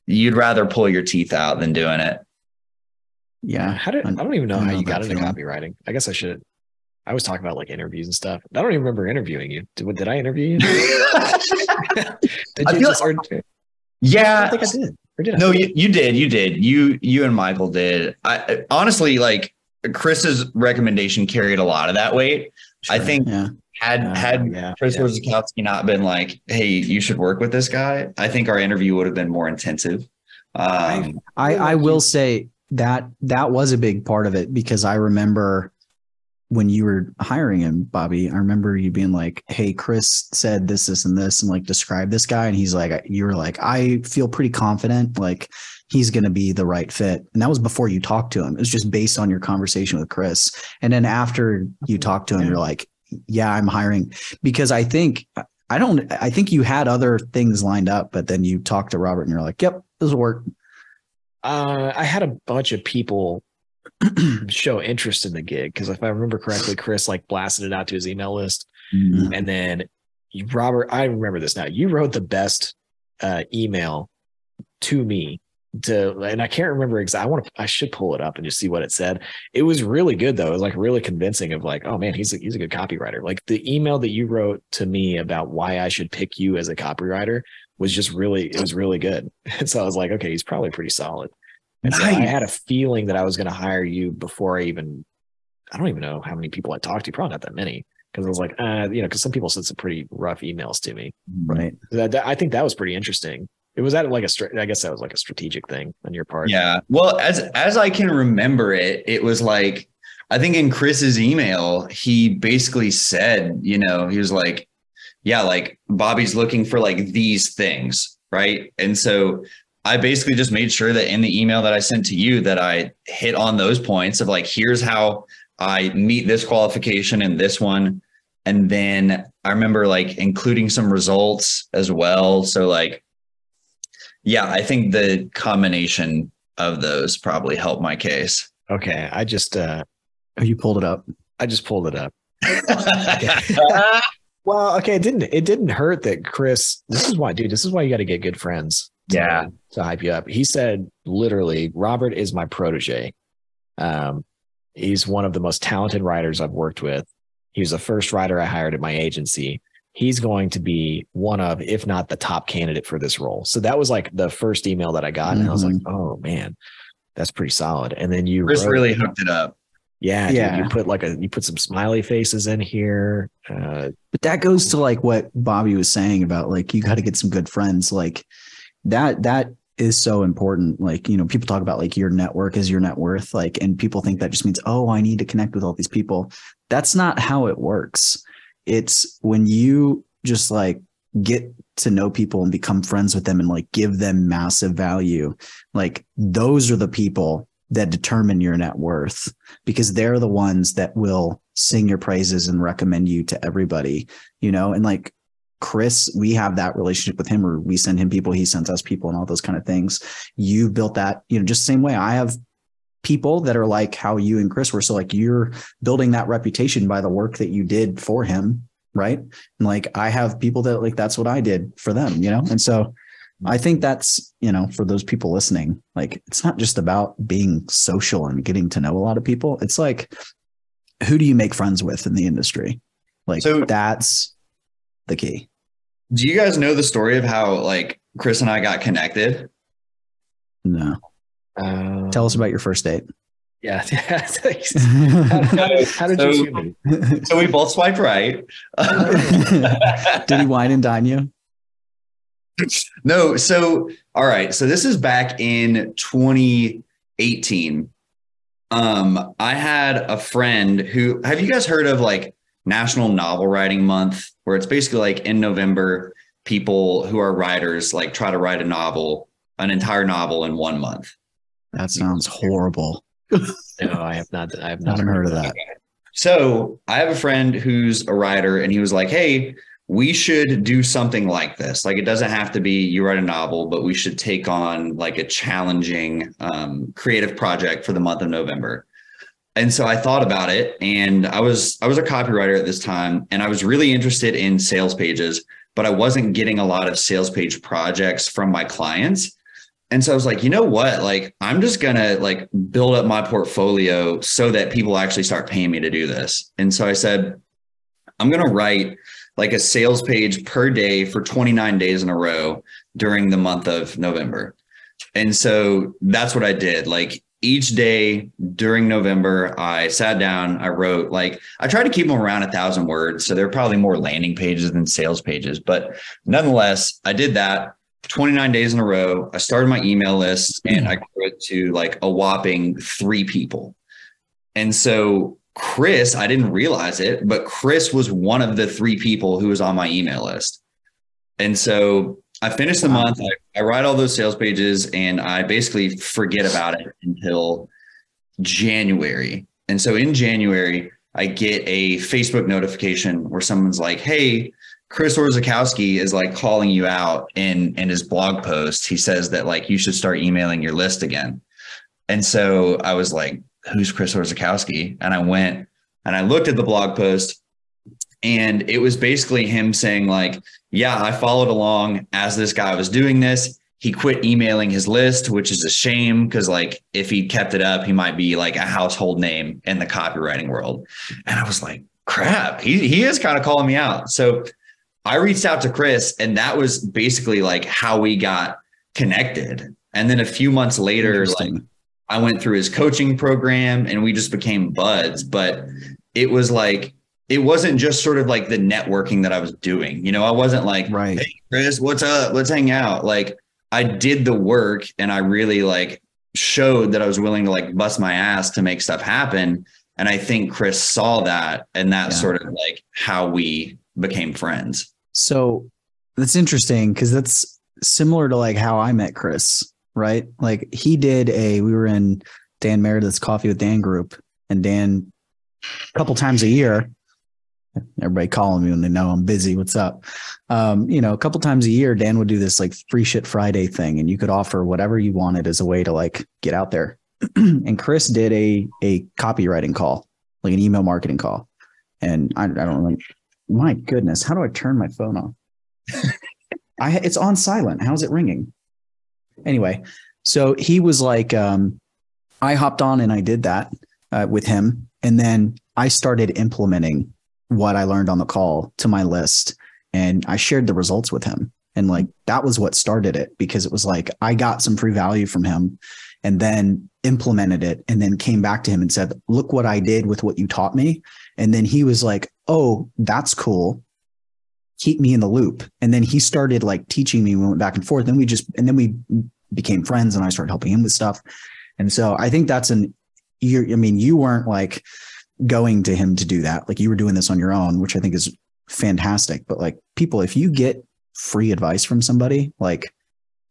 [0.07, 2.21] you'd rather pull your teeth out than doing it.
[3.43, 3.73] yeah.
[3.75, 5.33] How did I don't even know I how know you got into feeling.
[5.33, 5.75] copywriting.
[5.87, 6.43] I guess I should.
[7.07, 8.43] I was talking about like interviews and stuff.
[8.55, 9.67] I don't even remember interviewing you.
[9.75, 10.59] Did, did I interview you?
[12.59, 13.03] did I you feel just?
[13.03, 13.43] Or, I
[14.01, 14.51] yeah.
[14.51, 14.97] don't think I did.
[15.19, 15.39] Or did I?
[15.39, 16.17] No, you, you did.
[16.17, 16.63] You did.
[16.63, 18.17] You you and Michael did.
[18.25, 19.55] I honestly like
[19.95, 22.53] Chris's recommendation carried a lot of that weight.
[22.89, 23.49] I think Yeah.
[23.81, 25.03] had Uh, had yeah, Chris yeah.
[25.03, 28.95] Orzechowski not been like, "Hey, you should work with this guy," I think our interview
[28.97, 30.07] would have been more intensive.
[30.55, 34.85] Um, I, Really I will say that that was a big part of it because
[34.85, 35.73] I remember
[36.49, 40.87] when you were hiring him, Bobby, I remember you being like, Hey, Chris said this,
[40.87, 42.47] this, and this, and like describe this guy.
[42.47, 45.49] And he's like, you were like, I feel pretty confident, like
[45.91, 47.25] he's going to be the right fit.
[47.33, 48.55] And that was before you talked to him.
[48.55, 50.51] It was just based on your conversation with Chris.
[50.83, 52.89] And then after you talked to him, you're like,
[53.27, 55.27] Yeah, I'm hiring because I think.
[55.73, 56.11] I don't.
[56.11, 59.31] I think you had other things lined up, but then you talked to Robert, and
[59.31, 60.43] you're like, "Yep, this will work."
[61.45, 63.45] Uh, I had a bunch of people
[64.49, 67.87] show interest in the gig because if I remember correctly, Chris like blasted it out
[67.89, 69.31] to his email list, Mhm.
[69.33, 69.85] and then
[70.33, 71.67] you, Robert, I remember this now.
[71.67, 72.75] You wrote the best
[73.23, 74.09] uh, email
[74.83, 75.41] to me
[75.83, 77.29] to, and I can't remember exactly.
[77.29, 79.21] I want to, I should pull it up and just see what it said.
[79.53, 80.49] It was really good though.
[80.49, 83.23] It was like really convincing of like, oh man, he's a, he's a good copywriter.
[83.23, 86.69] Like the email that you wrote to me about why I should pick you as
[86.69, 87.43] a copywriter
[87.79, 89.31] was just really, it was really good.
[89.59, 91.31] And so I was like, okay, he's probably pretty solid.
[91.83, 94.65] And so I had a feeling that I was going to hire you before I
[94.65, 95.05] even,
[95.73, 97.87] I don't even know how many people I talked to, probably not that many.
[98.13, 100.81] Cause I was like, uh, you know, cause some people sent some pretty rough emails
[100.81, 101.15] to me.
[101.47, 101.75] Right.
[101.93, 103.49] That, that- I think that was pretty interesting.
[103.81, 106.27] It was that like a, I guess that was like a strategic thing on your
[106.27, 106.51] part.
[106.51, 106.81] Yeah.
[106.91, 109.89] Well, as as I can remember it, it was like
[110.31, 114.69] I think in Chris's email, he basically said, you know, he was like,
[115.23, 118.71] yeah, like Bobby's looking for like these things, right?
[118.77, 119.47] And so
[119.87, 122.59] I basically just made sure that in the email that I sent to you that
[122.59, 125.25] I hit on those points of like here's how
[125.59, 128.03] I meet this qualification and this one.
[128.45, 132.43] And then I remember like including some results as well.
[132.43, 133.03] So like
[134.23, 138.51] yeah, I think the combination of those probably helped my case.
[138.71, 139.09] Okay.
[139.13, 139.85] I just, uh,
[140.41, 141.07] you pulled it up.
[141.39, 142.13] I just pulled it up.
[144.45, 144.95] Well, okay.
[144.97, 147.91] It didn't, it didn't hurt that Chris, this is why, dude, this is why you
[147.91, 148.91] got to get good friends.
[149.11, 149.47] to- Yeah.
[149.73, 150.27] To hype you up.
[150.29, 153.13] He said literally, Robert is my protege.
[153.79, 154.25] Um,
[154.75, 157.07] he's one of the most talented writers I've worked with.
[157.53, 159.61] He was the first writer I hired at my agency.
[159.93, 163.45] He's going to be one of, if not the top candidate for this role.
[163.45, 165.37] So that was like the first email that I got.
[165.37, 166.57] And I was like, oh man,
[167.17, 167.93] that's pretty solid.
[167.95, 169.57] And then you Chris wrote- really hooked it up.
[169.99, 170.59] yeah, dude, Yeah.
[170.63, 173.31] you put like a, you put some smiley faces in here.
[173.49, 177.03] Uh, But that goes to like what Bobby was saying about like you got to
[177.03, 177.91] get some good friends.
[177.91, 178.25] Like
[178.85, 180.81] that that is so important.
[180.81, 183.35] Like, you know, people talk about like your network is your net worth.
[183.35, 185.89] Like, and people think that just means, oh, I need to connect with all these
[185.89, 186.31] people.
[186.69, 188.23] That's not how it works.
[188.71, 190.81] It's when you just like
[191.23, 195.35] get to know people and become friends with them and like give them massive value.
[195.75, 200.97] Like those are the people that determine your net worth because they're the ones that
[200.97, 204.09] will sing your praises and recommend you to everybody,
[204.41, 205.13] you know, and like
[205.61, 208.81] Chris, we have that relationship with him, or we send him people, he sends us
[208.81, 210.01] people, and all those kind of things.
[210.37, 211.95] You've built that, you know, just same way.
[211.95, 212.35] I have
[213.03, 214.83] people that are like how you and Chris were.
[214.83, 219.19] So like you're building that reputation by the work that you did for him, right?
[219.19, 222.43] And like I have people that like that's what I did for them, you know?
[222.51, 222.95] And so
[223.47, 227.65] I think that's, you know, for those people listening, like it's not just about being
[227.71, 229.59] social and getting to know a lot of people.
[229.63, 230.13] It's like
[231.09, 232.81] who do you make friends with in the industry?
[233.27, 234.35] Like So- that's
[235.07, 235.49] the key.
[236.13, 239.49] Do you guys know the story of how like Chris and I got connected?
[240.65, 240.97] No.
[241.61, 243.05] Uh, Tell us about your first date.
[243.63, 243.83] Yeah.
[243.91, 246.75] how, how did, how did you So- see me?
[247.25, 248.45] So we both swiped right.
[250.27, 251.31] Did he wine and dine you?
[253.05, 254.55] no, so all right.
[254.55, 257.91] So this is back in 2018.
[258.71, 262.35] Um, I had a friend who have you guys heard of like
[262.67, 266.13] National Novel Writing Month, where it's basically like in November,
[266.45, 270.79] people who are writers like try to write a novel, an entire novel in one
[270.81, 271.13] month.
[271.73, 273.05] That sounds horrible.
[273.83, 274.51] No, I have not.
[274.63, 275.55] I have not haven't heard of that.
[276.13, 279.55] So I have a friend who's a writer, and he was like, Hey,
[279.91, 281.85] we should do something like this.
[281.85, 284.97] Like, it doesn't have to be you write a novel, but we should take on
[284.97, 288.87] like a challenging um, creative project for the month of November.
[289.57, 292.79] And so I thought about it, and I was I was a copywriter at this
[292.79, 296.89] time, and I was really interested in sales pages, but I wasn't getting a lot
[296.89, 299.37] of sales page projects from my clients.
[299.91, 301.03] And so I was like, you know what?
[301.03, 305.71] Like, I'm just gonna like build up my portfolio so that people actually start paying
[305.71, 306.53] me to do this.
[306.59, 307.41] And so I said,
[308.19, 308.97] I'm gonna write
[309.37, 312.63] like a sales page per day for 29 days in a row
[312.97, 314.55] during the month of November.
[315.15, 316.87] And so that's what I did.
[316.87, 322.07] Like each day during November, I sat down, I wrote like I tried to keep
[322.07, 323.27] them around a thousand words.
[323.27, 325.59] So they're probably more landing pages than sales pages.
[325.59, 327.77] But nonetheless, I did that
[328.09, 329.31] 29 days in a row.
[329.33, 330.89] I started my email list and mm-hmm.
[330.89, 333.75] I grew it to like a whopping three people.
[334.55, 339.41] And so Chris, I didn't realize it, but Chris was one of the three people
[339.41, 340.63] who was on my email list.
[341.39, 343.05] And so I finished the Wow.
[343.05, 347.69] month, I, I write all those sales pages and I basically forget about it until
[348.41, 349.47] January.
[349.69, 354.53] And so in January, I get a Facebook notification where someone's like, Hey,
[354.91, 358.87] Chris Orzechowski is like calling you out in in his blog post.
[358.87, 361.41] He says that like you should start emailing your list again.
[362.09, 363.41] And so I was like,
[363.73, 364.99] who's Chris Orzechowski?
[365.01, 365.69] And I went
[366.05, 367.41] and I looked at the blog post
[368.25, 372.89] and it was basically him saying like, yeah, I followed along as this guy was
[372.89, 373.59] doing this.
[373.79, 377.63] He quit emailing his list, which is a shame because like if he kept it
[377.63, 380.87] up, he might be like a household name in the copywriting world.
[381.27, 384.11] And I was like, crap, he he is kind of calling me out.
[384.11, 384.45] So
[385.05, 388.59] I reached out to Chris, and that was basically like how we got
[388.95, 389.75] connected.
[389.95, 391.53] And then a few months later, like
[392.09, 395.25] I went through his coaching program and we just became buds.
[395.25, 395.65] But
[396.15, 396.93] it was like,
[397.29, 400.05] it wasn't just sort of like the networking that I was doing.
[400.05, 401.19] You know, I wasn't like, right.
[401.19, 402.35] hey, Chris, what's up?
[402.35, 403.05] Let's hang out.
[403.05, 403.39] Like,
[403.73, 406.03] I did the work and I really like
[406.35, 409.65] showed that I was willing to like bust my ass to make stuff happen.
[409.97, 412.21] And I think Chris saw that and that's Yeah.
[412.21, 414.95] sort of like how we became friends.
[415.13, 415.71] So
[416.17, 420.27] that's interesting because that's similar to like how I met Chris, right?
[420.41, 422.23] Like he did a, we were in
[422.61, 425.13] Dan Meredith's Coffee with Dan group, and Dan,
[425.65, 426.91] a couple times a year,
[428.03, 429.57] everybody calling me when they know I'm busy.
[429.57, 430.05] What's up?
[430.49, 433.27] Um, you know, a couple times a year, Dan would do this like free shit
[433.27, 436.55] Friday thing, and you could offer whatever you wanted as a way to like get
[436.55, 436.99] out there.
[437.37, 440.07] and Chris did a a copywriting call,
[440.43, 441.49] like an email marketing call,
[442.01, 442.97] and I, I don't know.
[443.51, 445.35] My goodness, how do I turn my phone off?
[446.81, 447.83] I it's on silent.
[447.83, 448.53] How's it ringing?
[449.45, 449.83] Anyway,
[450.23, 451.81] so he was like, um,
[452.41, 453.73] I hopped on and I did that
[454.13, 457.13] uh, with him, and then I started implementing
[457.49, 459.57] what I learned on the call to my list,
[459.93, 463.67] and I shared the results with him, and like that was what started it because
[463.67, 465.77] it was like I got some free value from him,
[466.23, 469.81] and then implemented it, and then came back to him and said, "Look what I
[469.81, 471.03] did with what you taught me,"
[471.37, 473.83] and then he was like, "Oh, that's cool."
[474.81, 475.63] keep me in the loop.
[475.81, 477.37] And then he started like teaching me.
[477.37, 478.07] We went back and forth.
[478.07, 478.95] Then we just and then we
[479.55, 481.21] became friends, and I started helping him with stuff.
[481.79, 482.93] And so I think that's an.
[483.41, 484.83] You, I mean, you weren't like
[485.47, 486.69] going to him to do that.
[486.69, 488.35] Like you were doing this on your own, which I think is
[488.69, 489.45] fantastic.
[489.47, 490.85] But like people, if you get
[491.15, 492.93] free advice from somebody, like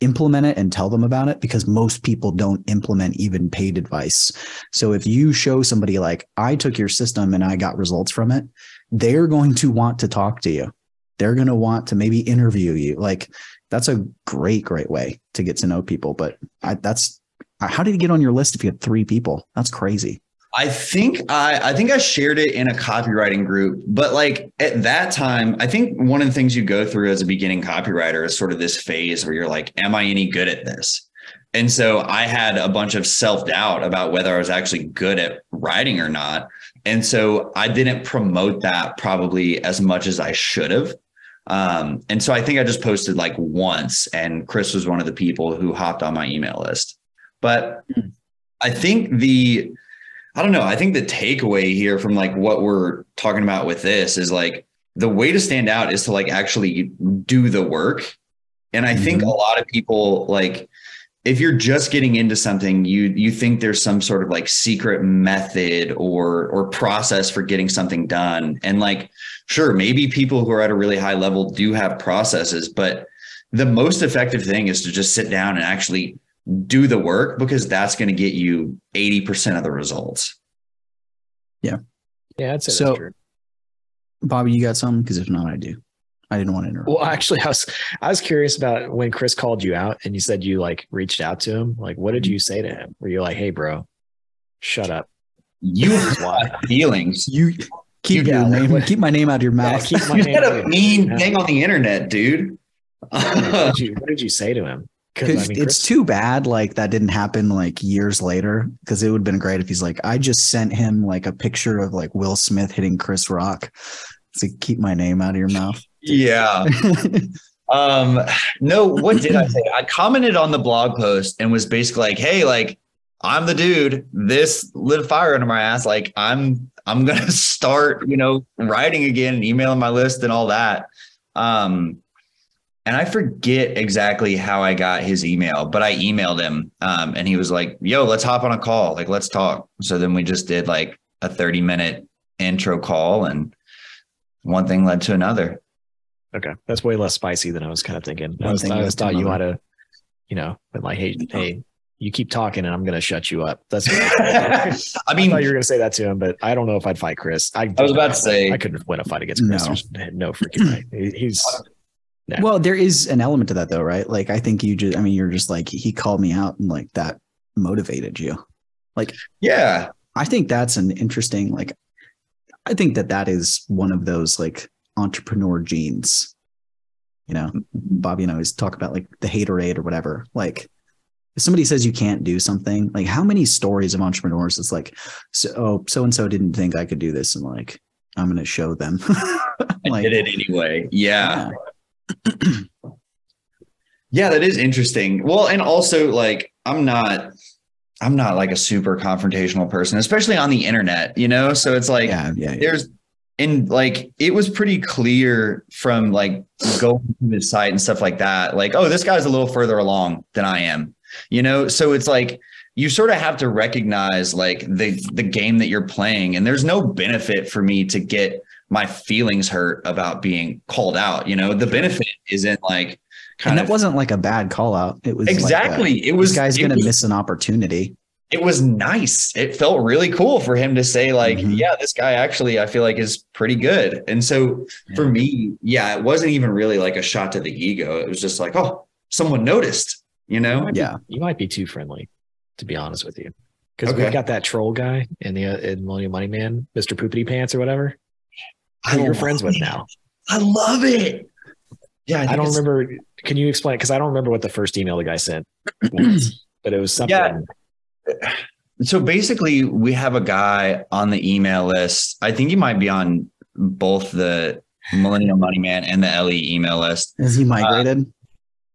[0.01, 4.31] implement it and tell them about it because most people don't implement even paid advice.
[4.71, 8.31] So if you show somebody like I took your system and I got results from
[8.31, 8.45] it,
[8.91, 10.71] they're going to want to talk to you
[11.19, 12.95] they're going to want to maybe interview you.
[12.95, 13.29] Like
[13.69, 16.15] that's a great, great way to get to know people.
[16.15, 17.21] But I, that's
[17.59, 19.47] how did you get on your list if you had three people?
[19.53, 20.21] That's crazy.
[20.53, 24.81] I think I I think I shared it in a copywriting group, but like at
[24.83, 28.25] that time, I think one of the things you go through as a beginning copywriter
[28.25, 31.07] is sort of this phase where you're like, am I any good at this?
[31.53, 35.41] And so I had a bunch of self-doubt about whether I was actually good at
[35.51, 36.47] writing or not.
[36.85, 40.93] And so I didn't promote that probably as much as I should have.
[41.47, 45.07] Um, and so I think I just posted like once, and Chris was one of
[45.07, 46.99] the people who hopped on my email list.
[47.41, 48.09] But hmm.
[48.61, 49.71] I think the
[50.39, 50.61] I don't know.
[50.61, 54.65] I think the takeaway here from like what we're talking about with this is like
[54.95, 58.17] the way to stand out is to like actually do the work.
[58.71, 59.03] And I mm-hmm.
[59.03, 60.69] think a lot of people like
[61.25, 65.03] if you're just getting into something, you you think there's some sort of like secret
[65.03, 68.61] method or or process for getting something done.
[68.63, 69.11] And like,
[69.47, 73.07] sure, maybe people who are at a really high level do have processes, but
[73.51, 76.17] the most effective thing is to just sit down and actually
[76.67, 80.39] do the work because that's going to get you 80% of the results.
[81.61, 81.77] Yeah.
[82.37, 82.53] Yeah.
[82.53, 82.95] That's so,
[84.21, 85.01] Bobby, you got something?
[85.01, 85.81] Because if not, I do.
[86.31, 86.89] I didn't want to interrupt.
[86.89, 87.65] Well, actually, I was
[88.01, 91.21] I was curious about when Chris called you out and you said you like reached
[91.21, 91.75] out to him.
[91.79, 92.95] Like, what did you say to him?
[92.99, 93.87] Were you like, "Hey, bro,
[94.59, 95.09] shut up"?
[95.61, 97.27] You have feelings.
[97.27, 97.53] You
[98.03, 99.91] keep you your name, keep my name out of your mouth.
[99.91, 102.57] Yeah, you had a mean thing on the internet, dude.
[103.09, 104.87] what, did you, what did you say to him?
[105.23, 109.19] I mean, it's too bad like that didn't happen like years later because it would
[109.19, 112.13] have been great if he's like I just sent him like a picture of like
[112.15, 113.71] Will Smith hitting Chris Rock
[114.37, 115.81] to keep my name out of your mouth.
[116.01, 116.65] Yeah.
[117.69, 118.19] um
[118.61, 119.63] no, what did I say?
[119.75, 122.79] I commented on the blog post and was basically like, "Hey, like
[123.21, 124.07] I'm the dude.
[124.13, 125.85] This lit a fire under my ass.
[125.85, 130.31] Like I'm I'm going to start, you know, writing again and emailing my list and
[130.31, 130.87] all that."
[131.35, 132.01] Um
[132.85, 137.27] and I forget exactly how I got his email, but I emailed him um, and
[137.27, 138.95] he was like, yo, let's hop on a call.
[138.95, 139.69] Like, let's talk.
[139.81, 142.07] So then we just did like a 30 minute
[142.39, 143.53] intro call and
[144.43, 145.61] one thing led to another.
[146.35, 146.53] Okay.
[146.67, 148.37] That's way less spicy than I was kind of thinking.
[148.41, 149.59] I was, I was thought you might have,
[150.27, 151.63] you know, been like, hey, hey,
[151.97, 153.61] you keep talking and I'm going to shut you up.
[153.69, 156.37] That's I, I mean, I thought you were going to say that to him, but
[156.41, 157.51] I don't know if I'd fight Chris.
[157.53, 159.85] I, I was about to say I couldn't win a fight against Chris.
[159.91, 161.11] No, no freaking way.
[161.15, 161.43] He's
[162.41, 164.09] well, there is an element to that though, right?
[164.09, 166.69] Like I think you just I mean you're just like he called me out and
[166.69, 167.19] like that
[167.55, 168.43] motivated you.
[168.95, 169.89] Like yeah.
[170.15, 171.73] I think that's an interesting like
[172.65, 176.35] I think that that is one of those like entrepreneur genes.
[177.27, 180.25] You know, Bobby and I always talk about like the haterade or whatever.
[180.33, 180.67] Like
[181.35, 184.97] if somebody says you can't do something, like how many stories of entrepreneurs is like,
[185.31, 187.79] so oh, so and so didn't think I could do this, and like
[188.17, 188.99] I'm going to show them.
[189.85, 190.87] like, I did it anyway.
[190.91, 191.49] Yeah.
[191.49, 191.51] yeah.
[194.11, 195.23] yeah, that is interesting.
[195.23, 197.33] Well, and also like I'm not
[198.01, 201.53] I'm not like a super confrontational person, especially on the internet, you know?
[201.53, 202.59] So it's like yeah, yeah, yeah.
[202.59, 202.89] there's
[203.37, 206.43] and like it was pretty clear from like
[206.79, 209.77] going to his site and stuff like that, like, oh, this guy's a little further
[209.77, 210.95] along than I am,
[211.29, 211.67] you know?
[211.67, 212.39] So it's like
[212.75, 216.35] you sort of have to recognize like the the game that you're playing.
[216.35, 221.27] And there's no benefit for me to get my feelings hurt about being called out.
[221.27, 222.99] You know, the benefit isn't like
[223.39, 224.99] kind and of, wasn't like a bad call out.
[225.03, 225.95] It was exactly.
[225.95, 227.95] Like a, it was guy's going to miss an opportunity.
[228.31, 229.35] It was nice.
[229.35, 231.53] It felt really cool for him to say like, mm-hmm.
[231.53, 234.03] yeah, this guy actually I feel like is pretty good.
[234.07, 234.95] And so yeah.
[234.95, 237.97] for me, yeah, it wasn't even really like a shot to the ego.
[237.97, 240.03] It was just like, oh, someone noticed.
[240.27, 240.67] You know?
[240.67, 240.97] You yeah.
[241.07, 242.07] Be, you might be too friendly,
[242.57, 243.33] to be honest with you.
[243.75, 244.03] Because okay.
[244.03, 246.93] we've got that troll guy in the uh, in Millennial Money Man, Mr.
[246.93, 247.97] Poopity Pants or whatever
[248.85, 249.87] who you're friends with now.
[250.29, 251.29] I love it.
[252.05, 252.97] Yeah, I, I don't remember.
[253.23, 253.75] Can you explain?
[253.75, 255.45] Because I don't remember what the first email the guy sent,
[255.91, 257.45] was, but it was something.
[258.07, 258.33] Yeah.
[258.81, 262.17] So basically, we have a guy on the email list.
[262.21, 264.63] I think he might be on both the
[264.93, 267.13] Millennial Money Man and the LE email list.
[267.19, 267.99] Is he migrated?
[267.99, 268.11] Uh,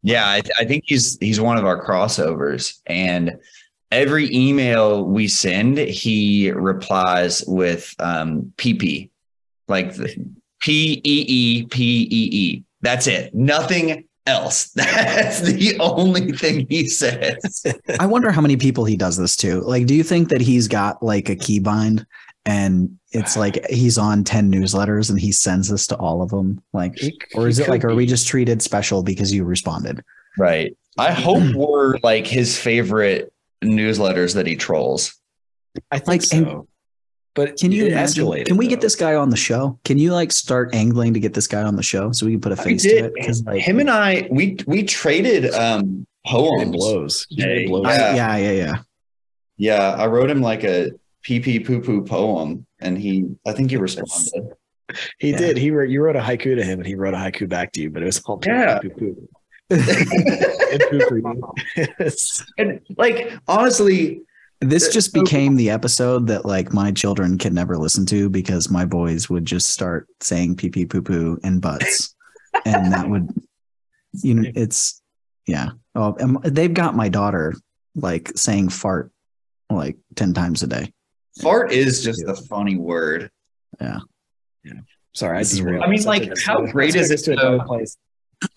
[0.03, 3.39] yeah, I, I think he's he's one of our crossovers, and
[3.91, 9.09] every email we send, he replies with um, PP
[9.69, 9.95] like
[10.61, 12.65] P E E P E E.
[12.81, 13.35] That's it.
[13.35, 14.69] Nothing else.
[14.75, 17.65] That's the only thing he says.
[18.01, 19.61] I wonder how many people he does this to.
[19.61, 22.05] Like, do you think that he's got like a keybind
[22.47, 26.63] and it's like he's on 10 newsletters and he sends this to all of them?
[26.73, 26.99] Like,
[27.35, 30.03] or is it like, are we just treated special because you responded?
[30.37, 30.77] Right.
[30.99, 33.33] I hope we're like his favorite
[33.63, 35.15] newsletters that he trolls.
[35.91, 36.69] I think like, so.
[37.35, 38.25] But Can you it imagine?
[38.27, 39.79] escalated, Can we get this guy on the show?
[39.85, 42.41] Can you like start angling to get this guy on the show so we can
[42.41, 43.15] put a face to it?
[43.15, 46.71] Because like, Him and I, we we traded um poems.
[46.77, 47.27] blows.
[47.31, 47.87] Hey, It blows.
[47.87, 48.15] I- yeah.
[48.15, 48.75] yeah, yeah, yeah.
[49.57, 50.91] Yeah, I wrote him like a
[51.23, 54.55] pee pee poo poo poem, and he, I think he responded.
[55.19, 55.37] He Yeah.
[55.39, 55.57] did.
[55.57, 55.89] He wrote.
[55.91, 57.89] You wrote a haiku to him, and he wrote a haiku back to you.
[57.91, 58.79] But it was all Yeah.
[58.81, 59.29] poo poo.
[59.71, 61.21] And poo for
[62.59, 64.23] and like honestly,
[64.69, 68.29] This Uh, just so- became the episode that like my children can never listen to
[68.29, 72.15] because my boys would just start saying pee pee poo poo and butts.
[72.65, 73.29] and that would,
[74.23, 75.03] you know, it's,
[75.47, 75.71] yeah.
[75.95, 77.55] Oh, and they've got my daughter
[77.95, 79.11] like saying fart
[79.71, 80.93] like 10 times a day.
[81.41, 83.31] fart is just a funny word.
[83.81, 83.99] Yeah
[84.65, 84.81] yeah
[85.15, 85.83] sorry, I This is derailed.
[85.85, 87.97] I mean, like, how great is this us it to a place.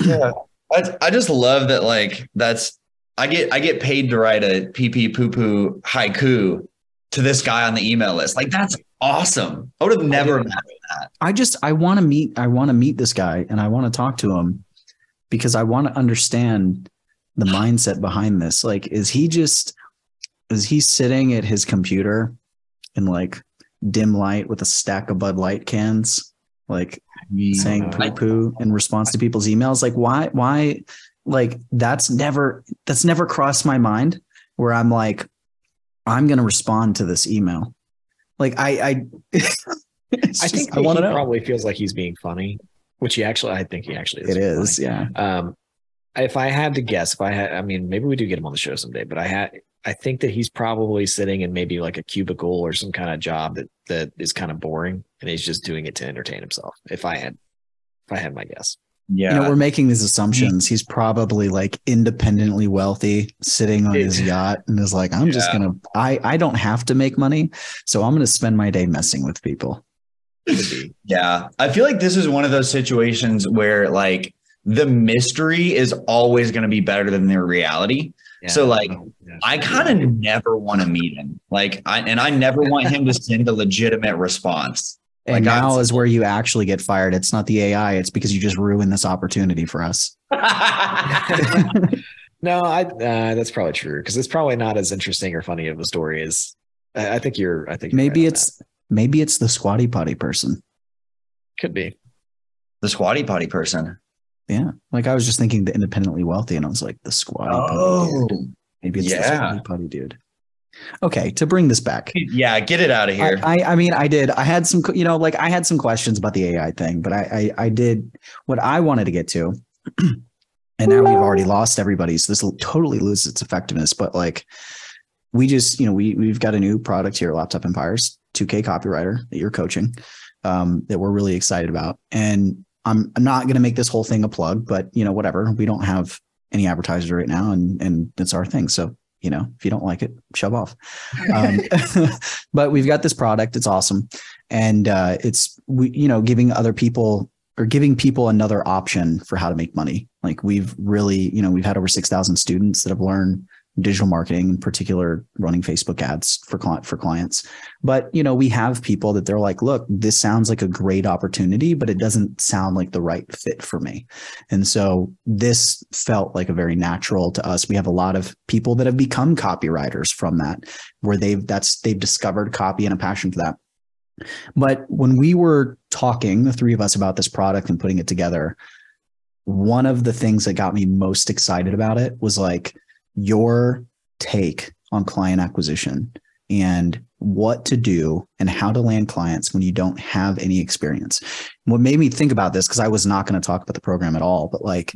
[0.03, 0.32] Yeah,
[0.74, 1.84] I, I just love that.
[1.84, 2.80] Like that's
[3.18, 6.68] I get I get paid to write a pee pee poo poo haiku
[7.11, 8.36] to this guy on the email list.
[8.36, 9.72] Like that's awesome.
[9.80, 11.11] I would have never imagined that.
[11.22, 13.91] I just I want to meet I want to meet this guy and I want
[13.91, 14.63] to talk to him
[15.30, 16.89] because I want to understand
[17.36, 18.63] the mindset behind this.
[18.63, 19.74] Like, is he just
[20.49, 22.34] is he sitting at his computer
[22.95, 23.41] in like
[23.89, 26.34] dim light with a stack of Bud Light cans,
[26.68, 27.01] like
[27.53, 29.82] saying Uh, poo poo in response to people's emails?
[29.82, 30.82] Like, why why
[31.28, 34.19] like that's never that's never crossed my mind
[34.55, 35.28] where I'm like,
[36.05, 37.75] I'm gonna respond to this email.
[38.39, 39.01] Like I I
[39.32, 39.65] it's
[40.43, 41.13] I just- think I want he to know.
[41.15, 42.57] probably feels like he's being funny,
[42.99, 44.30] which he actually, I think he actually is.
[44.30, 45.07] It is, yeah.
[45.15, 45.55] Um,
[46.15, 48.45] if I had to guess, if I had, I mean, maybe we do get him
[48.47, 49.51] on the show someday, but I had,
[49.86, 53.19] I think that he's probably sitting in maybe like a cubicle or some kind of
[53.19, 56.75] job that that is kind of boring, and he's just doing it to entertain himself.
[56.89, 57.38] If I had,
[58.07, 58.78] if I had my guess,
[59.10, 59.36] Yeah.
[59.36, 60.68] You know, we're making these assumptions.
[60.68, 65.74] He's probably like independently wealthy, sitting on his yacht, and is like, "I'm just gonna.
[65.95, 67.49] I I don't have to make money,
[67.86, 69.86] so I'm gonna spend my day messing with people."
[71.03, 71.49] Yeah.
[71.60, 74.34] I feel like this is one of those situations where like
[74.66, 78.14] the mystery is always going to be better than the reality.
[78.47, 79.39] So, like, oh, Yeah.
[79.43, 81.39] I kind of never want to meet him.
[81.49, 84.99] Like I and I never want him to send a legitimate response.
[85.28, 87.13] And Like, now is where you actually get fired.
[87.13, 87.95] It's not the AI.
[87.95, 90.15] It's because you just ruined this opportunity for us.
[92.41, 95.80] no, I uh, that's probably true because it's probably not as interesting or funny of
[95.80, 96.55] a story as
[96.95, 97.69] I, I think you're.
[97.69, 100.63] I think you're maybe right on it's maybe it's the squatty potty person.
[101.59, 101.97] could be.
[102.82, 103.99] the squatty potty person.
[104.47, 107.51] Yeah, like I was just thinking the independently wealthy, and I was like the squatty
[107.51, 107.75] potty.
[107.78, 108.28] Oh.
[108.30, 108.55] Dude.
[108.82, 110.17] Maybe it's the squatty potty dude.
[111.03, 112.11] Okay, to bring this back.
[112.15, 113.39] Yeah, get it out of here.
[113.43, 115.78] I, I I mean I did I had some you know like I had some
[115.78, 118.11] questions about the AI thing but I I, I did
[118.45, 119.53] what I wanted to get to
[119.99, 124.45] and now we've already lost everybody so this will totally lose its effectiveness but like
[125.34, 129.19] we just you know we we've got a new product here Laptop Empires 2K copywriter
[129.30, 129.93] that you're coaching
[130.43, 134.03] um, that we're really excited about and I'm, I'm not going to make this whole
[134.03, 136.19] thing a plug but you know whatever we don't have
[136.51, 139.84] any advertisers right now and and it's our thing so you know if you don't
[139.84, 140.76] like it shove off.
[141.34, 141.61] Um,
[142.53, 143.55] but we've got this product.
[143.55, 144.07] It's awesome.
[144.49, 149.36] And uh, it's we you know giving other people or giving people another option for
[149.36, 150.07] how to make money.
[150.24, 153.47] Like we've really you know we've had over 6000 students that have learned
[153.80, 157.47] digital marketing in particular running facebook ads for client for clients.
[157.84, 161.05] But you know we have people that they're like look this sounds like a great
[161.05, 164.05] opportunity but it doesn't sound like the right fit for me.
[164.49, 167.69] And so this felt like a very natural to us.
[167.69, 170.63] We have a lot of people that have become copywriters from that
[171.01, 173.55] where they've that's they've discovered copy and a passion for that.
[174.55, 178.07] But when we were talking the three of us about this product and putting it
[178.07, 178.57] together
[179.47, 182.75] one of the things that got me most excited about it was like
[183.18, 183.84] your
[184.20, 186.13] take on client acquisition
[186.49, 191.22] and what to do and how to land clients when you don't have any experience.
[191.65, 193.82] What made me think about this, because I was not going to talk about the
[193.82, 194.93] program at all, but like,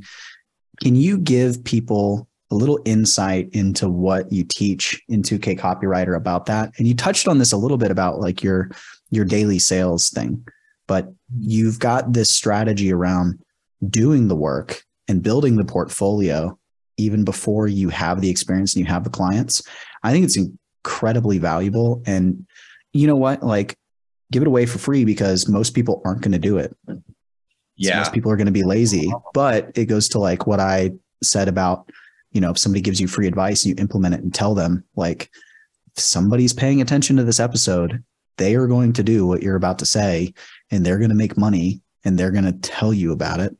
[0.82, 6.46] can you give people a little insight into what you teach in 2K copywriter about
[6.46, 6.72] that?
[6.78, 8.72] And you touched on this a little bit about like your
[9.10, 10.46] your daily sales thing,
[10.88, 13.44] but you've got this strategy around
[13.90, 16.58] doing the work and building the portfolio
[17.02, 19.64] even before you have the experience and you have the clients.
[20.04, 22.02] I think it's incredibly valuable.
[22.06, 22.46] And
[22.94, 23.44] you know what?
[23.44, 23.78] Like,
[24.32, 26.76] give it away for free because most people aren't going to do it.
[26.88, 27.02] So
[27.76, 27.98] yeah.
[27.98, 29.12] most people are going to be lazy.
[29.34, 30.92] But it goes to like what I
[31.24, 31.90] said about,
[32.32, 34.84] you know, if somebody gives you free advice and you implement it and tell them,
[34.96, 35.30] like,
[35.96, 38.04] if somebody's paying attention to this episode,
[38.38, 40.34] they are going to do what you're about to say
[40.72, 43.56] and they're going to make money and they're going to tell you about it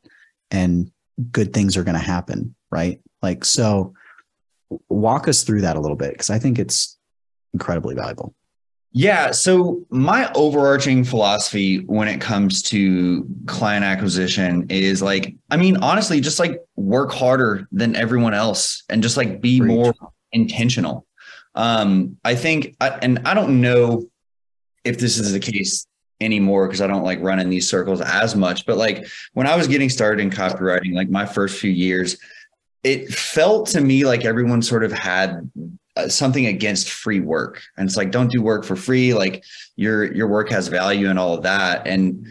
[0.50, 0.90] and
[1.30, 2.54] good things are going to happen.
[2.70, 3.00] Right.
[3.22, 3.94] Like, so
[4.88, 6.98] walk us through that a little bit because I think it's
[7.52, 8.34] incredibly valuable.
[8.94, 9.30] Yeah.
[9.30, 16.20] So my overarching philosophy when it comes to client acquisition is like, I mean, honestly,
[16.20, 19.68] just like work harder than everyone else and just like be Preach.
[19.68, 19.94] more
[20.32, 21.06] intentional.
[21.54, 24.04] Um, I think, and I don't know
[24.84, 25.86] if this is the case
[26.20, 29.68] anymore because I don't like running these circles as much, but like when I was
[29.68, 32.18] getting started in copywriting, like my first few years,
[32.84, 35.50] it felt to me like everyone sort of had
[35.96, 37.60] uh, something against free work.
[37.76, 39.14] And it's like don't do work for free.
[39.14, 39.44] Like
[39.76, 41.86] your your work has value and all of that.
[41.86, 42.26] And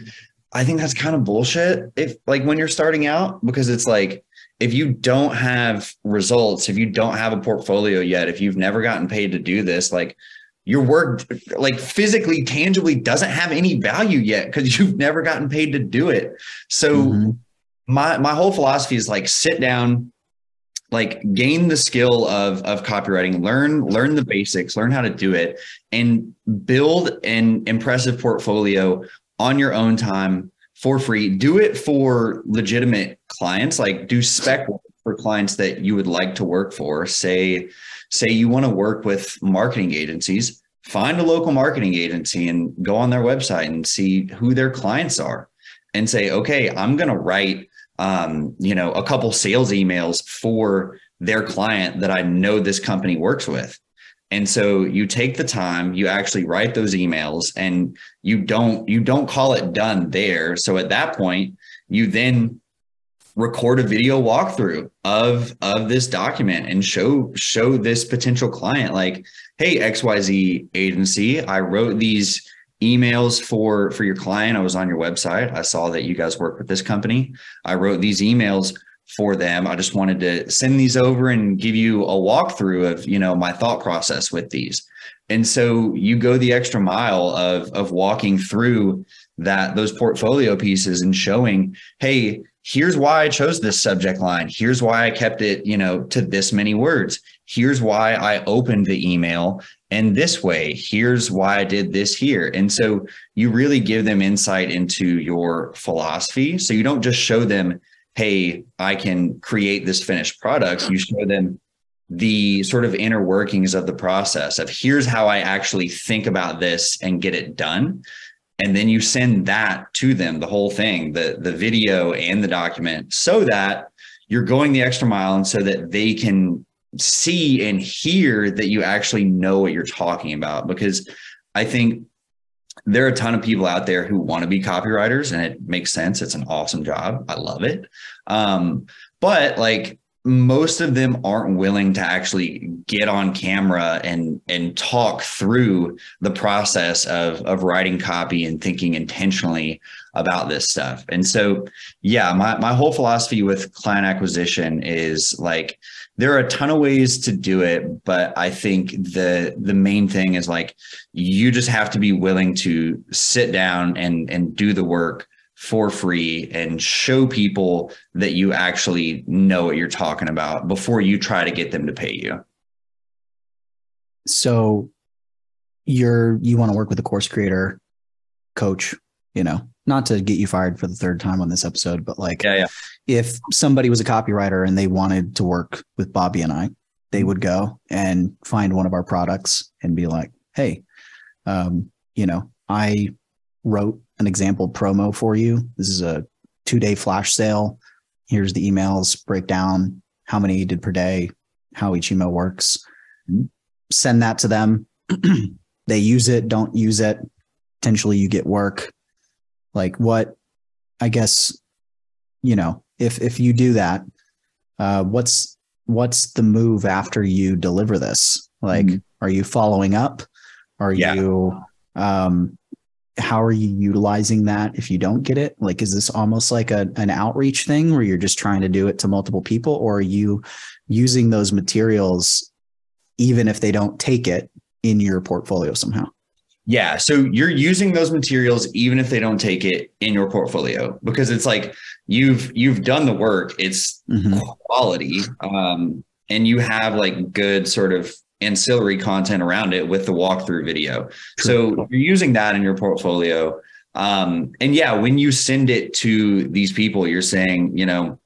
[0.54, 4.22] i think that's kind of bullshit if like when you're starting out because it's like
[4.60, 8.82] if you don't have results if you don't have a portfolio yet if you've never
[8.82, 10.14] gotten paid to do this like
[10.66, 11.24] your work
[11.56, 16.10] like physically tangibly doesn't have any value yet because you've never gotten paid to do
[16.10, 16.34] it.
[16.68, 17.38] So Mhm.
[17.86, 20.12] my my whole philosophy is like sit down
[20.92, 25.34] like gain the skill of of copywriting learn learn the basics learn how to do
[25.34, 25.58] it
[25.90, 26.34] and
[26.64, 29.02] build an impressive portfolio
[29.38, 31.28] on your own time for free.
[31.28, 34.68] Do it for legitimate clients like do spec
[35.02, 37.06] for clients that you would like to work for.
[37.06, 37.70] Say
[38.10, 42.96] say you want to work with marketing agencies find a local marketing agency and go
[42.96, 45.48] on their website and see who their clients are
[45.94, 47.68] and say okay i'm going to write
[48.02, 53.16] um, you know, a couple sales emails for their client that I know this company
[53.16, 53.78] works with.
[54.32, 59.00] And so you take the time, you actually write those emails and you don't you
[59.02, 60.56] don't call it done there.
[60.56, 61.56] So at that point,
[61.88, 62.60] you then
[63.36, 69.24] record a video walkthrough of of this document and show show this potential client like,
[69.58, 72.51] hey, XYZ agency, I wrote these
[72.82, 74.56] emails for for your client.
[74.56, 75.54] I was on your website.
[75.54, 77.34] I saw that you guys work with this company.
[77.64, 78.78] I wrote these emails
[79.16, 79.66] for them.
[79.66, 83.34] I just wanted to send these over and give you a walkthrough of you know
[83.34, 84.86] my thought process with these.
[85.28, 89.04] And so you go the extra mile of of walking through
[89.38, 94.48] that those portfolio pieces and showing hey here's why i chose this subject line.
[94.50, 97.20] Here's why i kept it you know to this many words.
[97.46, 100.74] Here's why i opened the email and this way.
[100.74, 102.50] Here's why i did this here.
[102.54, 106.58] And so you really give them insight into your philosophy.
[106.58, 107.80] So you don't just show them
[108.14, 111.58] hey i can create this finished product you show them
[112.16, 116.60] the sort of inner workings of the process of here's how i actually think about
[116.60, 118.02] this and get it done.
[118.62, 122.48] And then you send that to them the whole thing the the video and the
[122.48, 123.88] document so that
[124.28, 126.64] you're going the extra mile and so that they can
[126.98, 130.66] see and hear that you actually know what you're talking about.
[130.66, 131.08] Because
[131.54, 132.04] i think
[132.84, 135.60] there are a ton of people out there who want to be copywriters and it
[135.68, 136.20] makes sense.
[136.20, 137.24] It's an awesome job.
[137.28, 137.86] I love it.
[138.26, 138.86] Um,
[139.20, 145.22] but like most of them aren't willing to actually get on camera and and talk
[145.22, 149.80] through the process of of writing copy and thinking intentionally
[150.14, 151.04] about this stuff.
[151.08, 151.66] And so
[152.02, 155.78] yeah my my whole philosophy with client acquisition is like
[156.22, 160.06] there are a ton of ways to do it but i think the the main
[160.06, 160.76] thing is like
[161.12, 165.26] you just have to be willing to sit down and and do the work
[165.62, 171.16] for free and show people that you actually know what you're talking about before you
[171.16, 172.44] try to get them to pay you.
[174.26, 174.90] So
[175.84, 177.80] you're you want to work with a course creator,
[178.56, 178.96] coach,
[179.34, 182.18] you know, not to get you fired for the third time on this episode, but
[182.18, 182.66] like yeah yeah
[183.06, 186.70] if somebody was a copywriter and they wanted to work with Bobby and I,
[187.10, 190.82] they would go and find one of our products and be like, hey,
[191.46, 193.10] um, you know, I
[193.64, 195.68] wrote an example promo for you.
[195.76, 196.24] This is a
[196.64, 197.78] two day flash sale.
[198.28, 201.30] Here's the emails, breakdown how many you did per day,
[201.74, 202.82] how each email works.
[203.90, 204.86] Send that to them.
[205.86, 207.18] they use it, don't use it.
[207.80, 208.90] Potentially you get work.
[209.74, 210.36] Like what
[211.00, 211.54] I guess,
[212.42, 214.02] you know, if if you do that,
[214.78, 218.48] uh, what's what's the move after you deliver this?
[218.62, 219.02] Like, Mhm.
[219.20, 220.22] are you following up?
[220.78, 221.14] Are Yeah.
[221.14, 221.60] you
[221.96, 222.56] um
[223.18, 225.54] how are you utilizing that if you don't get it?
[225.60, 228.88] Like, is this almost like a, an outreach thing where you're just trying to do
[228.88, 230.42] it to multiple people, or are you
[230.88, 232.50] using those materials
[233.18, 234.50] even if they don't take it
[234.82, 236.06] in your portfolio somehow?
[236.66, 236.96] Yeah.
[236.96, 241.30] So you're using those materials even if they don't take it in your portfolio because
[241.30, 241.74] it's like
[242.06, 243.54] you've you've done the work.
[243.58, 244.40] It's Mhm.
[244.60, 245.20] quality.
[245.40, 250.64] Um, and you have like good sort of ancillary content around it with the walkthrough
[250.64, 251.08] video.
[251.38, 253.60] So you're using that in your portfolio.
[253.94, 258.18] Um, and yeah, when you send it to these people, you're saying, you know,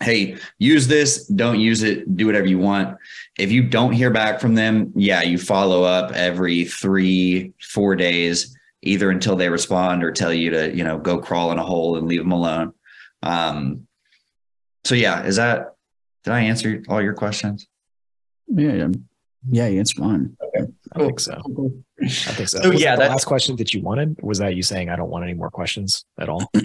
[0.00, 2.96] hey, use this, don't use it, do whatever you want.
[3.38, 8.56] If you don't hear back from them, yeah, you follow up every three, four days,
[8.82, 11.96] either until they respond or tell you to, you know, go crawl in a hole
[11.96, 12.72] and leave them alone.
[13.22, 13.86] Um,
[14.84, 15.74] so yeah, is that
[16.24, 17.66] did I answer all your questions?
[18.46, 18.72] Yeah,
[19.50, 19.80] yeah, yeah.
[19.80, 20.36] It's fine.
[20.94, 21.34] I think so.
[22.02, 22.60] I think so.
[22.60, 24.88] So, Was yeah, that the that- last question that you wanted was that you saying
[24.88, 26.50] I don't want any more questions at all?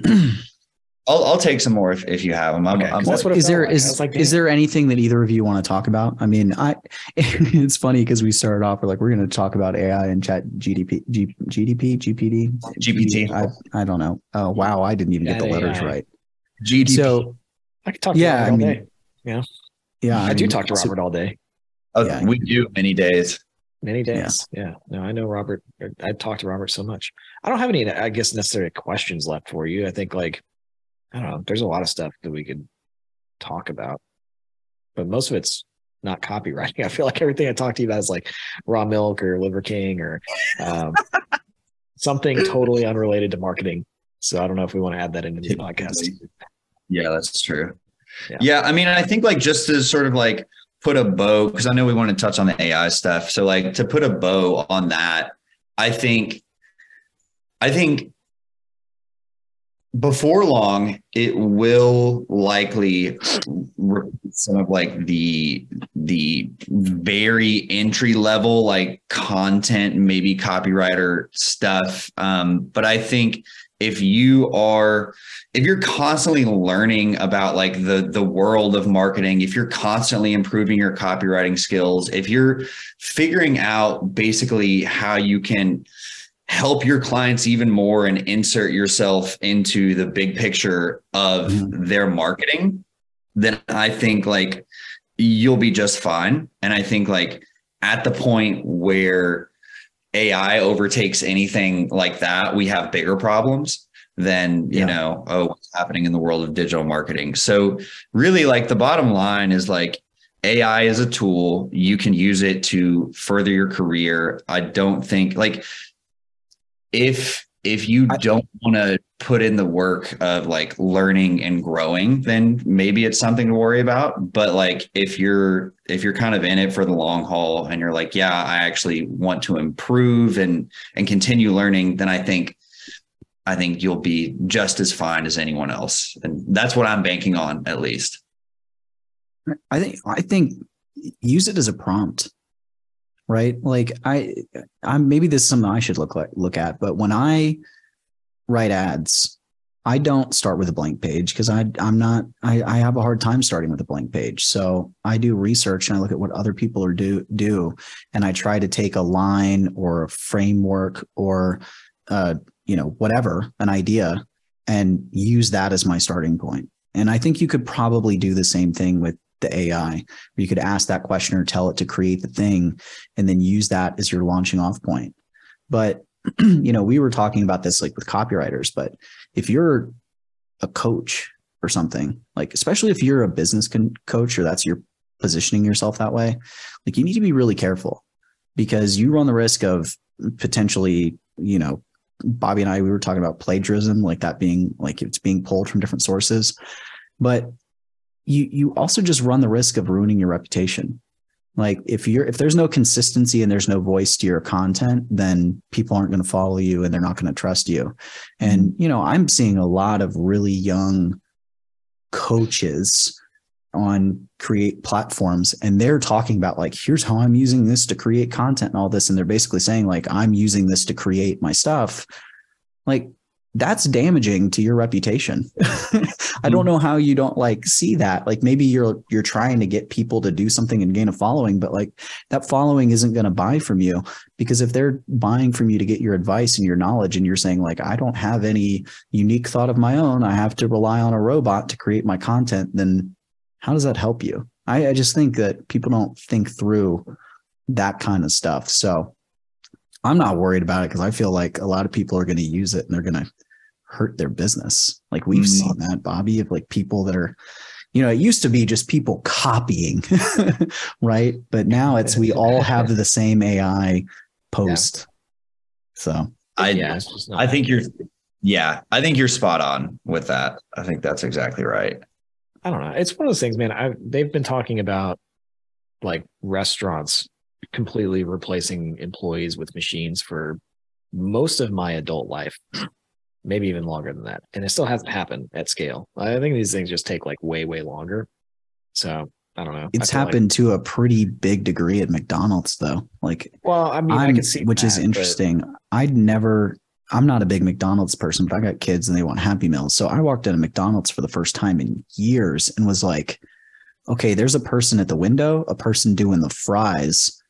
[1.05, 2.65] I'll I'll take some more if, if you have them.
[2.65, 3.75] I'm, Okay, 'cause I'm that's what it is felt there like.
[3.75, 6.15] Is was like, is there anything that either of you want to talk about?
[6.21, 6.75] I mean, I
[7.17, 10.23] it's funny because we started off we're like we're going to talk about AI and
[10.23, 13.29] Chat GDP, G, GDP, GPD, GPT.
[13.31, 13.47] I
[13.79, 14.21] I don't know.
[14.33, 15.85] Oh wow, I didn't even get the letters AI.
[15.85, 16.07] right.
[16.65, 16.89] GDP.
[16.95, 17.35] So
[17.85, 18.67] I could talk to Yeah, Robert I mean,
[19.25, 19.41] day.
[20.01, 21.37] yeah, I, do mean, talk to so- Robert all day.
[21.95, 22.23] Oh, yeah.
[22.25, 23.39] we do many days.
[23.81, 24.47] Many days.
[24.51, 24.75] Yeah.
[24.89, 25.61] No, I know Robert.
[25.81, 27.11] Er, I talked to Robert so much.
[27.43, 29.85] I don't have any, I guess, necessary questions left for you.
[29.85, 30.41] I think, like,
[31.13, 32.67] I don't know, there's a lot of stuff that we could
[33.39, 34.01] talk about,
[34.95, 35.63] but most of it's
[36.01, 36.85] not copywriting.
[36.85, 38.31] I feel like everything I talk to you about is like
[38.65, 40.21] raw milk or Liver King or
[40.59, 40.93] um,
[41.97, 43.85] something totally unrelated to marketing.
[44.19, 46.09] So I don't know if we want to add that into the podcast.
[46.89, 47.77] Yeah, that's true.
[48.29, 48.37] Yeah.
[48.39, 48.61] Yeah.
[48.61, 50.47] I mean, I think like just to sort of like
[50.81, 53.29] put a bow, because I know we want to touch on the AI stuff.
[53.29, 55.31] So like to put a bow on that,
[55.77, 56.41] I think,
[57.59, 58.12] I think
[59.99, 63.17] before long, it will likely
[63.77, 72.09] repeat some of like the the very entry level like content, maybe copywriter stuff.
[72.17, 73.45] Um, but I think
[73.79, 75.13] if you are
[75.53, 80.77] if you're constantly learning about like the the world of marketing if you're constantly improving
[80.77, 82.61] your copywriting skills if you're
[82.99, 85.83] figuring out basically how you can
[86.49, 91.85] help your clients even more and insert yourself into the big picture of mm-hmm.
[91.85, 92.83] their marketing
[93.35, 94.65] then i think like
[95.17, 96.49] you'll be just fine.
[96.61, 97.43] And i think like
[97.81, 99.49] at the point where
[100.13, 103.87] ai overtakes anything like that we have bigger problems
[104.17, 104.85] than you Yeah.
[104.85, 107.33] know oh what's happening in the world of digital marketing.
[107.35, 107.79] So
[108.11, 110.01] really like the bottom line is like
[110.43, 111.69] ai is a tool.
[111.71, 114.41] You can use it to further your career.
[114.47, 115.63] I don't think like
[116.93, 122.21] if if you don't want to put in the work of like learning and growing
[122.21, 124.33] then maybe it's something to worry about.
[124.33, 127.79] But like if you're if you're kind of in it for the long haul and
[127.79, 132.55] you're like yeah i actually want to improve and and continue learning then i think
[133.45, 136.17] i think you'll be just as fine as anyone else.
[136.23, 138.21] And that's what i'm banking on at least.
[139.71, 140.53] I think I think
[141.21, 142.31] use it as a prompt,
[143.27, 143.61] right?
[143.61, 144.35] Like I,
[144.81, 146.79] I maybe this is something I should look like look at.
[146.79, 147.57] But when I
[148.47, 149.39] write ads,
[149.85, 153.01] I don't start with a blank page because I I'm not I, I have a
[153.01, 154.45] hard time starting with a blank page.
[154.45, 157.75] So I do research and I look at what other people are do do,
[158.13, 161.59] and I try to take a line or a framework or
[162.09, 164.25] uh you know whatever an idea
[164.67, 166.69] and use that as my starting point.
[166.93, 170.03] And I think you could probably do the same thing with the AI,
[170.35, 172.79] you could ask that question or tell it to create the thing
[173.15, 175.15] and then use that as your launching off point.
[175.69, 176.03] But,
[176.39, 178.95] you know, we were talking about this like with copywriters, but
[179.35, 179.91] if you're
[180.61, 181.31] a coach
[181.61, 184.81] or something, like, especially if you're a business con- coach or that's your
[185.19, 186.37] positioning yourself that way,
[186.85, 188.03] like you need to be really careful
[188.55, 189.95] because you run the risk of
[190.37, 191.83] potentially, you know,
[192.23, 195.69] Bobby and I, we were talking about plagiarism, like that being like it's being pulled
[195.69, 196.57] from different sources.
[197.19, 197.51] But
[198.25, 201.01] you you also just run the risk of ruining your reputation.
[201.55, 205.61] Like if you're if there's no consistency and there's no voice to your content, then
[205.71, 207.95] people aren't going to follow you and they're not going to trust you.
[208.39, 208.81] And mm-hmm.
[208.81, 211.21] you know, I'm seeing a lot of really young
[212.11, 213.19] coaches
[213.73, 218.31] on create platforms and they're talking about like here's how I'm using this to create
[218.31, 221.51] content and all this and they're basically saying like I'm using this to create my
[221.51, 222.05] stuff.
[222.85, 223.09] Like
[223.55, 225.49] that's damaging to your reputation.
[226.43, 226.71] I don't hmm.
[226.71, 228.25] know how you don't like see that.
[228.25, 231.59] Like maybe you're you're trying to get people to do something and gain a following,
[231.59, 231.91] but like
[232.29, 234.03] that following isn't going to buy from you
[234.37, 237.35] because if they're buying from you to get your advice and your knowledge and you're
[237.35, 240.99] saying like I don't have any unique thought of my own, I have to rely
[240.99, 243.15] on a robot to create my content, then
[243.59, 244.49] how does that help you?
[244.65, 247.17] I, I just think that people don't think through
[247.69, 248.67] that kind of stuff.
[248.69, 249.15] So
[250.03, 252.37] I'm not worried about it because I feel like a lot of people are going
[252.37, 253.31] to use it and they're going to
[253.93, 254.99] hurt their business.
[255.11, 255.47] Like we've Mhm.
[255.47, 257.35] seen that, Bobby, of like people that are,
[257.93, 260.03] you know, it used to be just people copying,
[261.01, 261.35] right?
[261.51, 264.03] But now it's we all have the same AI
[264.51, 265.07] post.
[265.95, 267.81] So i yeah, it's just not i think you're
[268.43, 271.97] yeah i think you're spot on with that i think that's exactly right
[272.63, 272.91] I don't know.
[272.91, 273.71] It's one of those things, man.
[273.73, 275.19] I they've been talking about
[276.01, 277.27] like restaurants
[277.73, 280.59] completely replacing employees with machines for
[281.11, 282.55] most of my adult life,
[283.43, 284.43] maybe even longer than that.
[284.53, 286.07] And it still hasn't happened at scale.
[286.17, 288.27] I think these things just take like way, way longer.
[288.93, 289.89] So I don't know.
[289.93, 293.07] It's I feel like- happened to a pretty big degree at McDonald's, though.
[293.21, 295.63] Like, well, I mean, I I'm- can see which is that, but- interesting.
[295.91, 296.75] I'd never.
[297.11, 299.93] I'm not a big McDonald's person, but I got kids and they want Happy Meals.
[299.93, 303.39] So I walked into McDonald's for the first time in years and was like,
[304.07, 307.42] okay, there's a person at the window, a person doing the fries,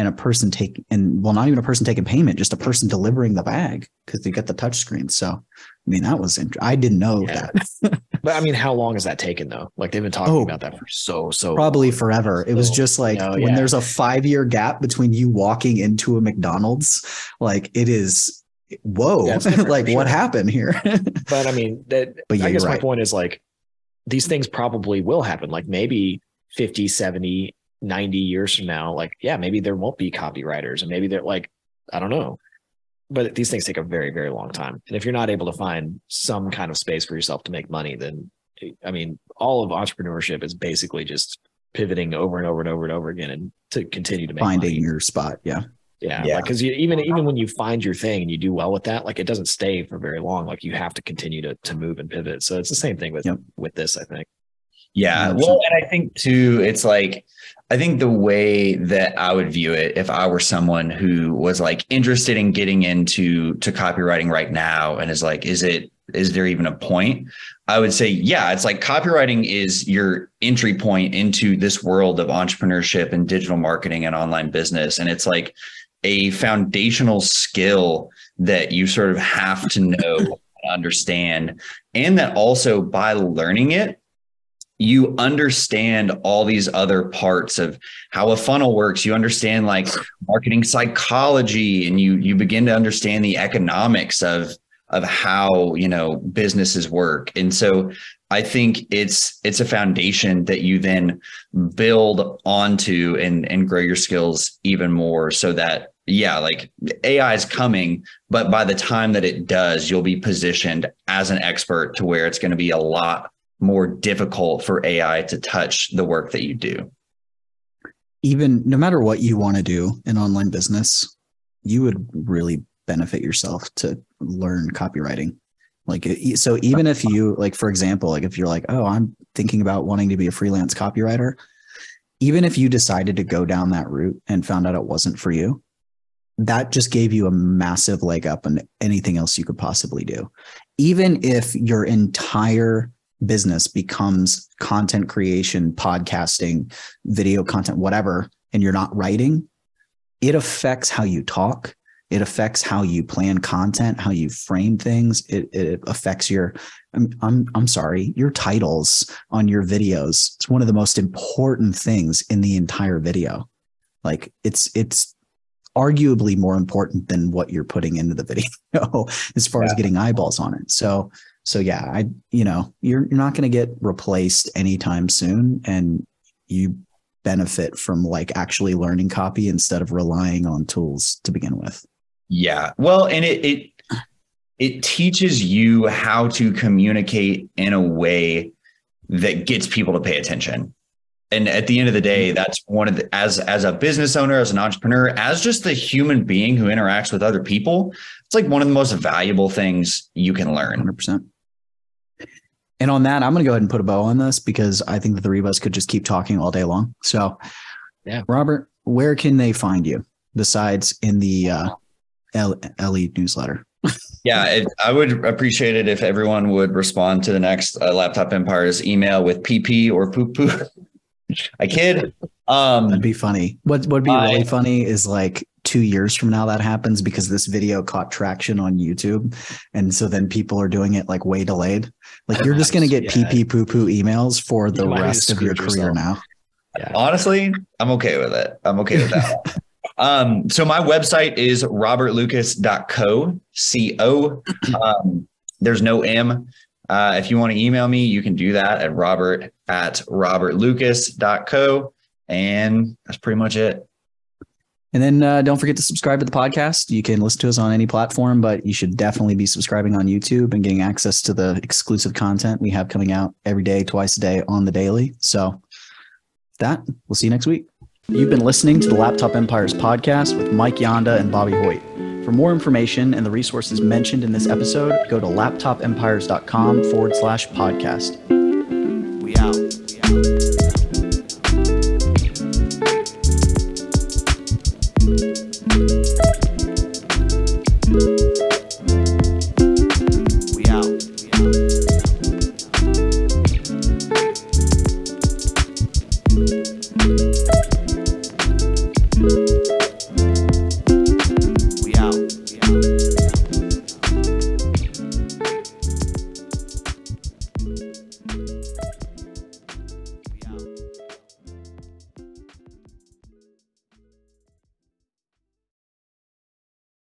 [0.00, 2.88] and a person taking, and well, not even a person taking payment, just a person
[2.88, 5.10] delivering the bag because they got the touch screen.
[5.10, 5.42] So, I
[5.86, 7.50] mean, that was, int- I didn't know Yeah.
[7.82, 8.00] that.
[8.22, 9.72] But I mean, how long has that taken though?
[9.78, 11.96] Like they've been talking Oh, about that for so so Probably long.
[11.98, 12.44] forever.
[12.46, 13.54] It was just like know, when yeah.
[13.56, 17.02] there's a five year gap between you walking into a McDonald's,
[17.40, 18.42] like it is,
[18.82, 19.38] whoa, Yeah,
[19.68, 20.78] like for what happened here?
[21.30, 23.40] But I mean, that But yeah, I guess you're my point is like
[24.06, 25.48] these things probably will happen.
[25.48, 26.20] Like maybe
[26.56, 31.06] 50, 70, 90 years from now, like, yeah, maybe there won't be copywriters and maybe
[31.08, 31.50] they're like,
[31.92, 32.38] I don't know.
[33.10, 34.82] But these things take a very, very long time.
[34.86, 37.68] And if you're not able to find some kind of space for yourself to make
[37.70, 38.30] money, then
[38.84, 41.38] I mean, all of entrepreneurship is basically just
[41.72, 44.70] pivoting over and over and over and over again and to continue to make Finding
[44.74, 44.80] money.
[44.82, 45.38] your spot.
[45.44, 45.62] Yeah.
[46.00, 46.34] Yeah, Yeah.
[46.36, 48.84] like because you even even when you find your thing and you do well with
[48.84, 50.46] that, like it doesn't stay for very long.
[50.46, 52.42] Like you have to continue to to move and pivot.
[52.42, 53.38] So it's the same thing with Yep.
[53.56, 54.26] with this, I think.
[54.94, 55.32] Yeah.
[55.32, 57.24] Well, and I think too, it's like,
[57.72, 61.60] I think the way that I would view it, if I were someone who was
[61.60, 66.32] like interested in getting into to copywriting right now and is like, is it, is
[66.32, 67.28] there even a point?
[67.68, 72.26] I would say, yeah, it's like copywriting is your entry point into this world of
[72.26, 74.98] entrepreneurship and digital marketing and online business.
[74.98, 75.54] And it's like
[76.02, 81.60] a foundational skill that you sort of have to know, understand,
[81.94, 83.99] and that also by learning it,
[84.80, 87.78] you understand all these other parts of
[88.10, 89.04] how a funnel works.
[89.04, 89.86] You understand like
[90.26, 94.52] marketing psychology and you you begin to understand the economics of
[94.88, 97.30] of how you know businesses work.
[97.36, 97.92] And so
[98.30, 101.20] i think it's it's a foundation that you then
[101.74, 106.70] build onto and and grow your skills even more so that yeah like
[107.04, 111.38] ai is coming but by the time that it does you'll be positioned as an
[111.42, 115.90] expert to where it's going to be a lot more difficult for AI to touch
[115.94, 116.90] the work that you do.
[118.22, 121.16] Even no matter what you want to do in online business,
[121.62, 125.36] you would really benefit yourself to learn copywriting.
[125.86, 129.60] Like, so even if you, like, for example, like if you're like, oh, I'm thinking
[129.60, 131.34] about wanting to be a freelance copywriter,
[132.20, 135.30] even if you decided to go down that route and found out it wasn't for
[135.30, 135.62] you,
[136.38, 140.30] that just gave you a massive leg up on anything else you could possibly do.
[140.78, 142.90] Even if your entire
[143.24, 146.72] business becomes content creation, podcasting,
[147.04, 149.48] video content, whatever, and you're not writing,
[150.20, 151.74] it affects how you talk.
[152.10, 155.24] It affects how you plan content, how you frame things.
[155.28, 156.54] It, it affects your,
[156.92, 160.34] I'm, I'm, I'm sorry, your titles on your videos.
[160.34, 163.48] It's one of the most important things in the entire video.
[164.02, 165.14] Like it's, it's
[165.76, 168.24] arguably more important than what you're putting into the
[168.74, 169.06] video
[169.36, 170.70] as far as getting eyeballs on it.
[170.70, 171.12] So,
[171.50, 175.60] so yeah, I, you know, you're, you're not going to get replaced anytime soon.
[175.64, 176.06] And
[176.46, 176.78] you
[177.24, 181.84] benefit from like actually learning copy instead of relying on tools to begin with.
[182.28, 182.70] Yeah.
[182.78, 183.70] Well, and it it
[184.60, 188.52] it teaches you how to communicate in a way
[189.08, 190.72] that gets people to pay attention.
[191.32, 192.36] And at the end of the day, mm-hmm.
[192.36, 195.72] that's one of the as as a business owner, as an entrepreneur, as just the
[195.72, 197.92] human being who interacts with other people,
[198.24, 200.80] it's like one of the most valuable things you can learn.
[200.86, 201.24] 100%.
[202.80, 204.80] And on that, I'm going to go ahead and put a bow on this because
[204.88, 206.94] I think that the three of us could just keep talking all day long.
[207.02, 207.38] So,
[208.04, 208.22] Yeah.
[208.26, 210.02] Robert, where can they find you
[210.34, 211.68] besides in the uh,
[212.34, 213.64] LE newsletter?
[214.22, 218.34] Yeah, it, I would appreciate it if everyone would respond to the next uh, Laptop
[218.34, 220.50] Empires email with PP or poo poo.
[221.60, 222.12] I kid.
[222.46, 223.58] Um, That'd be funny.
[223.62, 227.30] What would be I- really funny is like two years from now that happens because
[227.30, 229.34] this video caught traction on YouTube.
[229.72, 231.90] And so then people are doing it like way delayed.
[232.30, 233.28] Like you're just going to get Yeah.
[233.28, 235.94] pee pee poo poo emails for the rest of your screwed career yourself.
[235.94, 236.22] now.
[236.78, 236.92] Yeah.
[236.94, 238.58] Honestly, I'm okay with it.
[238.64, 239.58] I'm okay with that.
[239.98, 243.40] um, so my website is robertlucas.co.
[243.52, 244.42] C-O.
[244.80, 245.28] Um,
[245.60, 246.46] there's no M.
[246.88, 251.92] Uh, if you want to email me, you can do that at robert at robertlucas.co.
[252.28, 253.86] And that's pretty much it.
[254.92, 256.90] And then uh, don't forget to subscribe to the podcast.
[256.90, 260.06] You can listen to us on any platform, but you should definitely be subscribing on
[260.06, 264.16] YouTube and getting access to the exclusive content we have coming out every day, twice
[264.16, 265.14] a day on the daily.
[265.18, 265.62] So,
[266.58, 267.66] that we'll see you next week.
[268.08, 271.80] You've been listening to the Laptop Empires podcast with Mike Yanda and Bobby Hoyt.
[272.24, 277.48] For more information and the resources mentioned in this episode, go to laptopempires.com forward slash
[277.48, 278.39] podcast.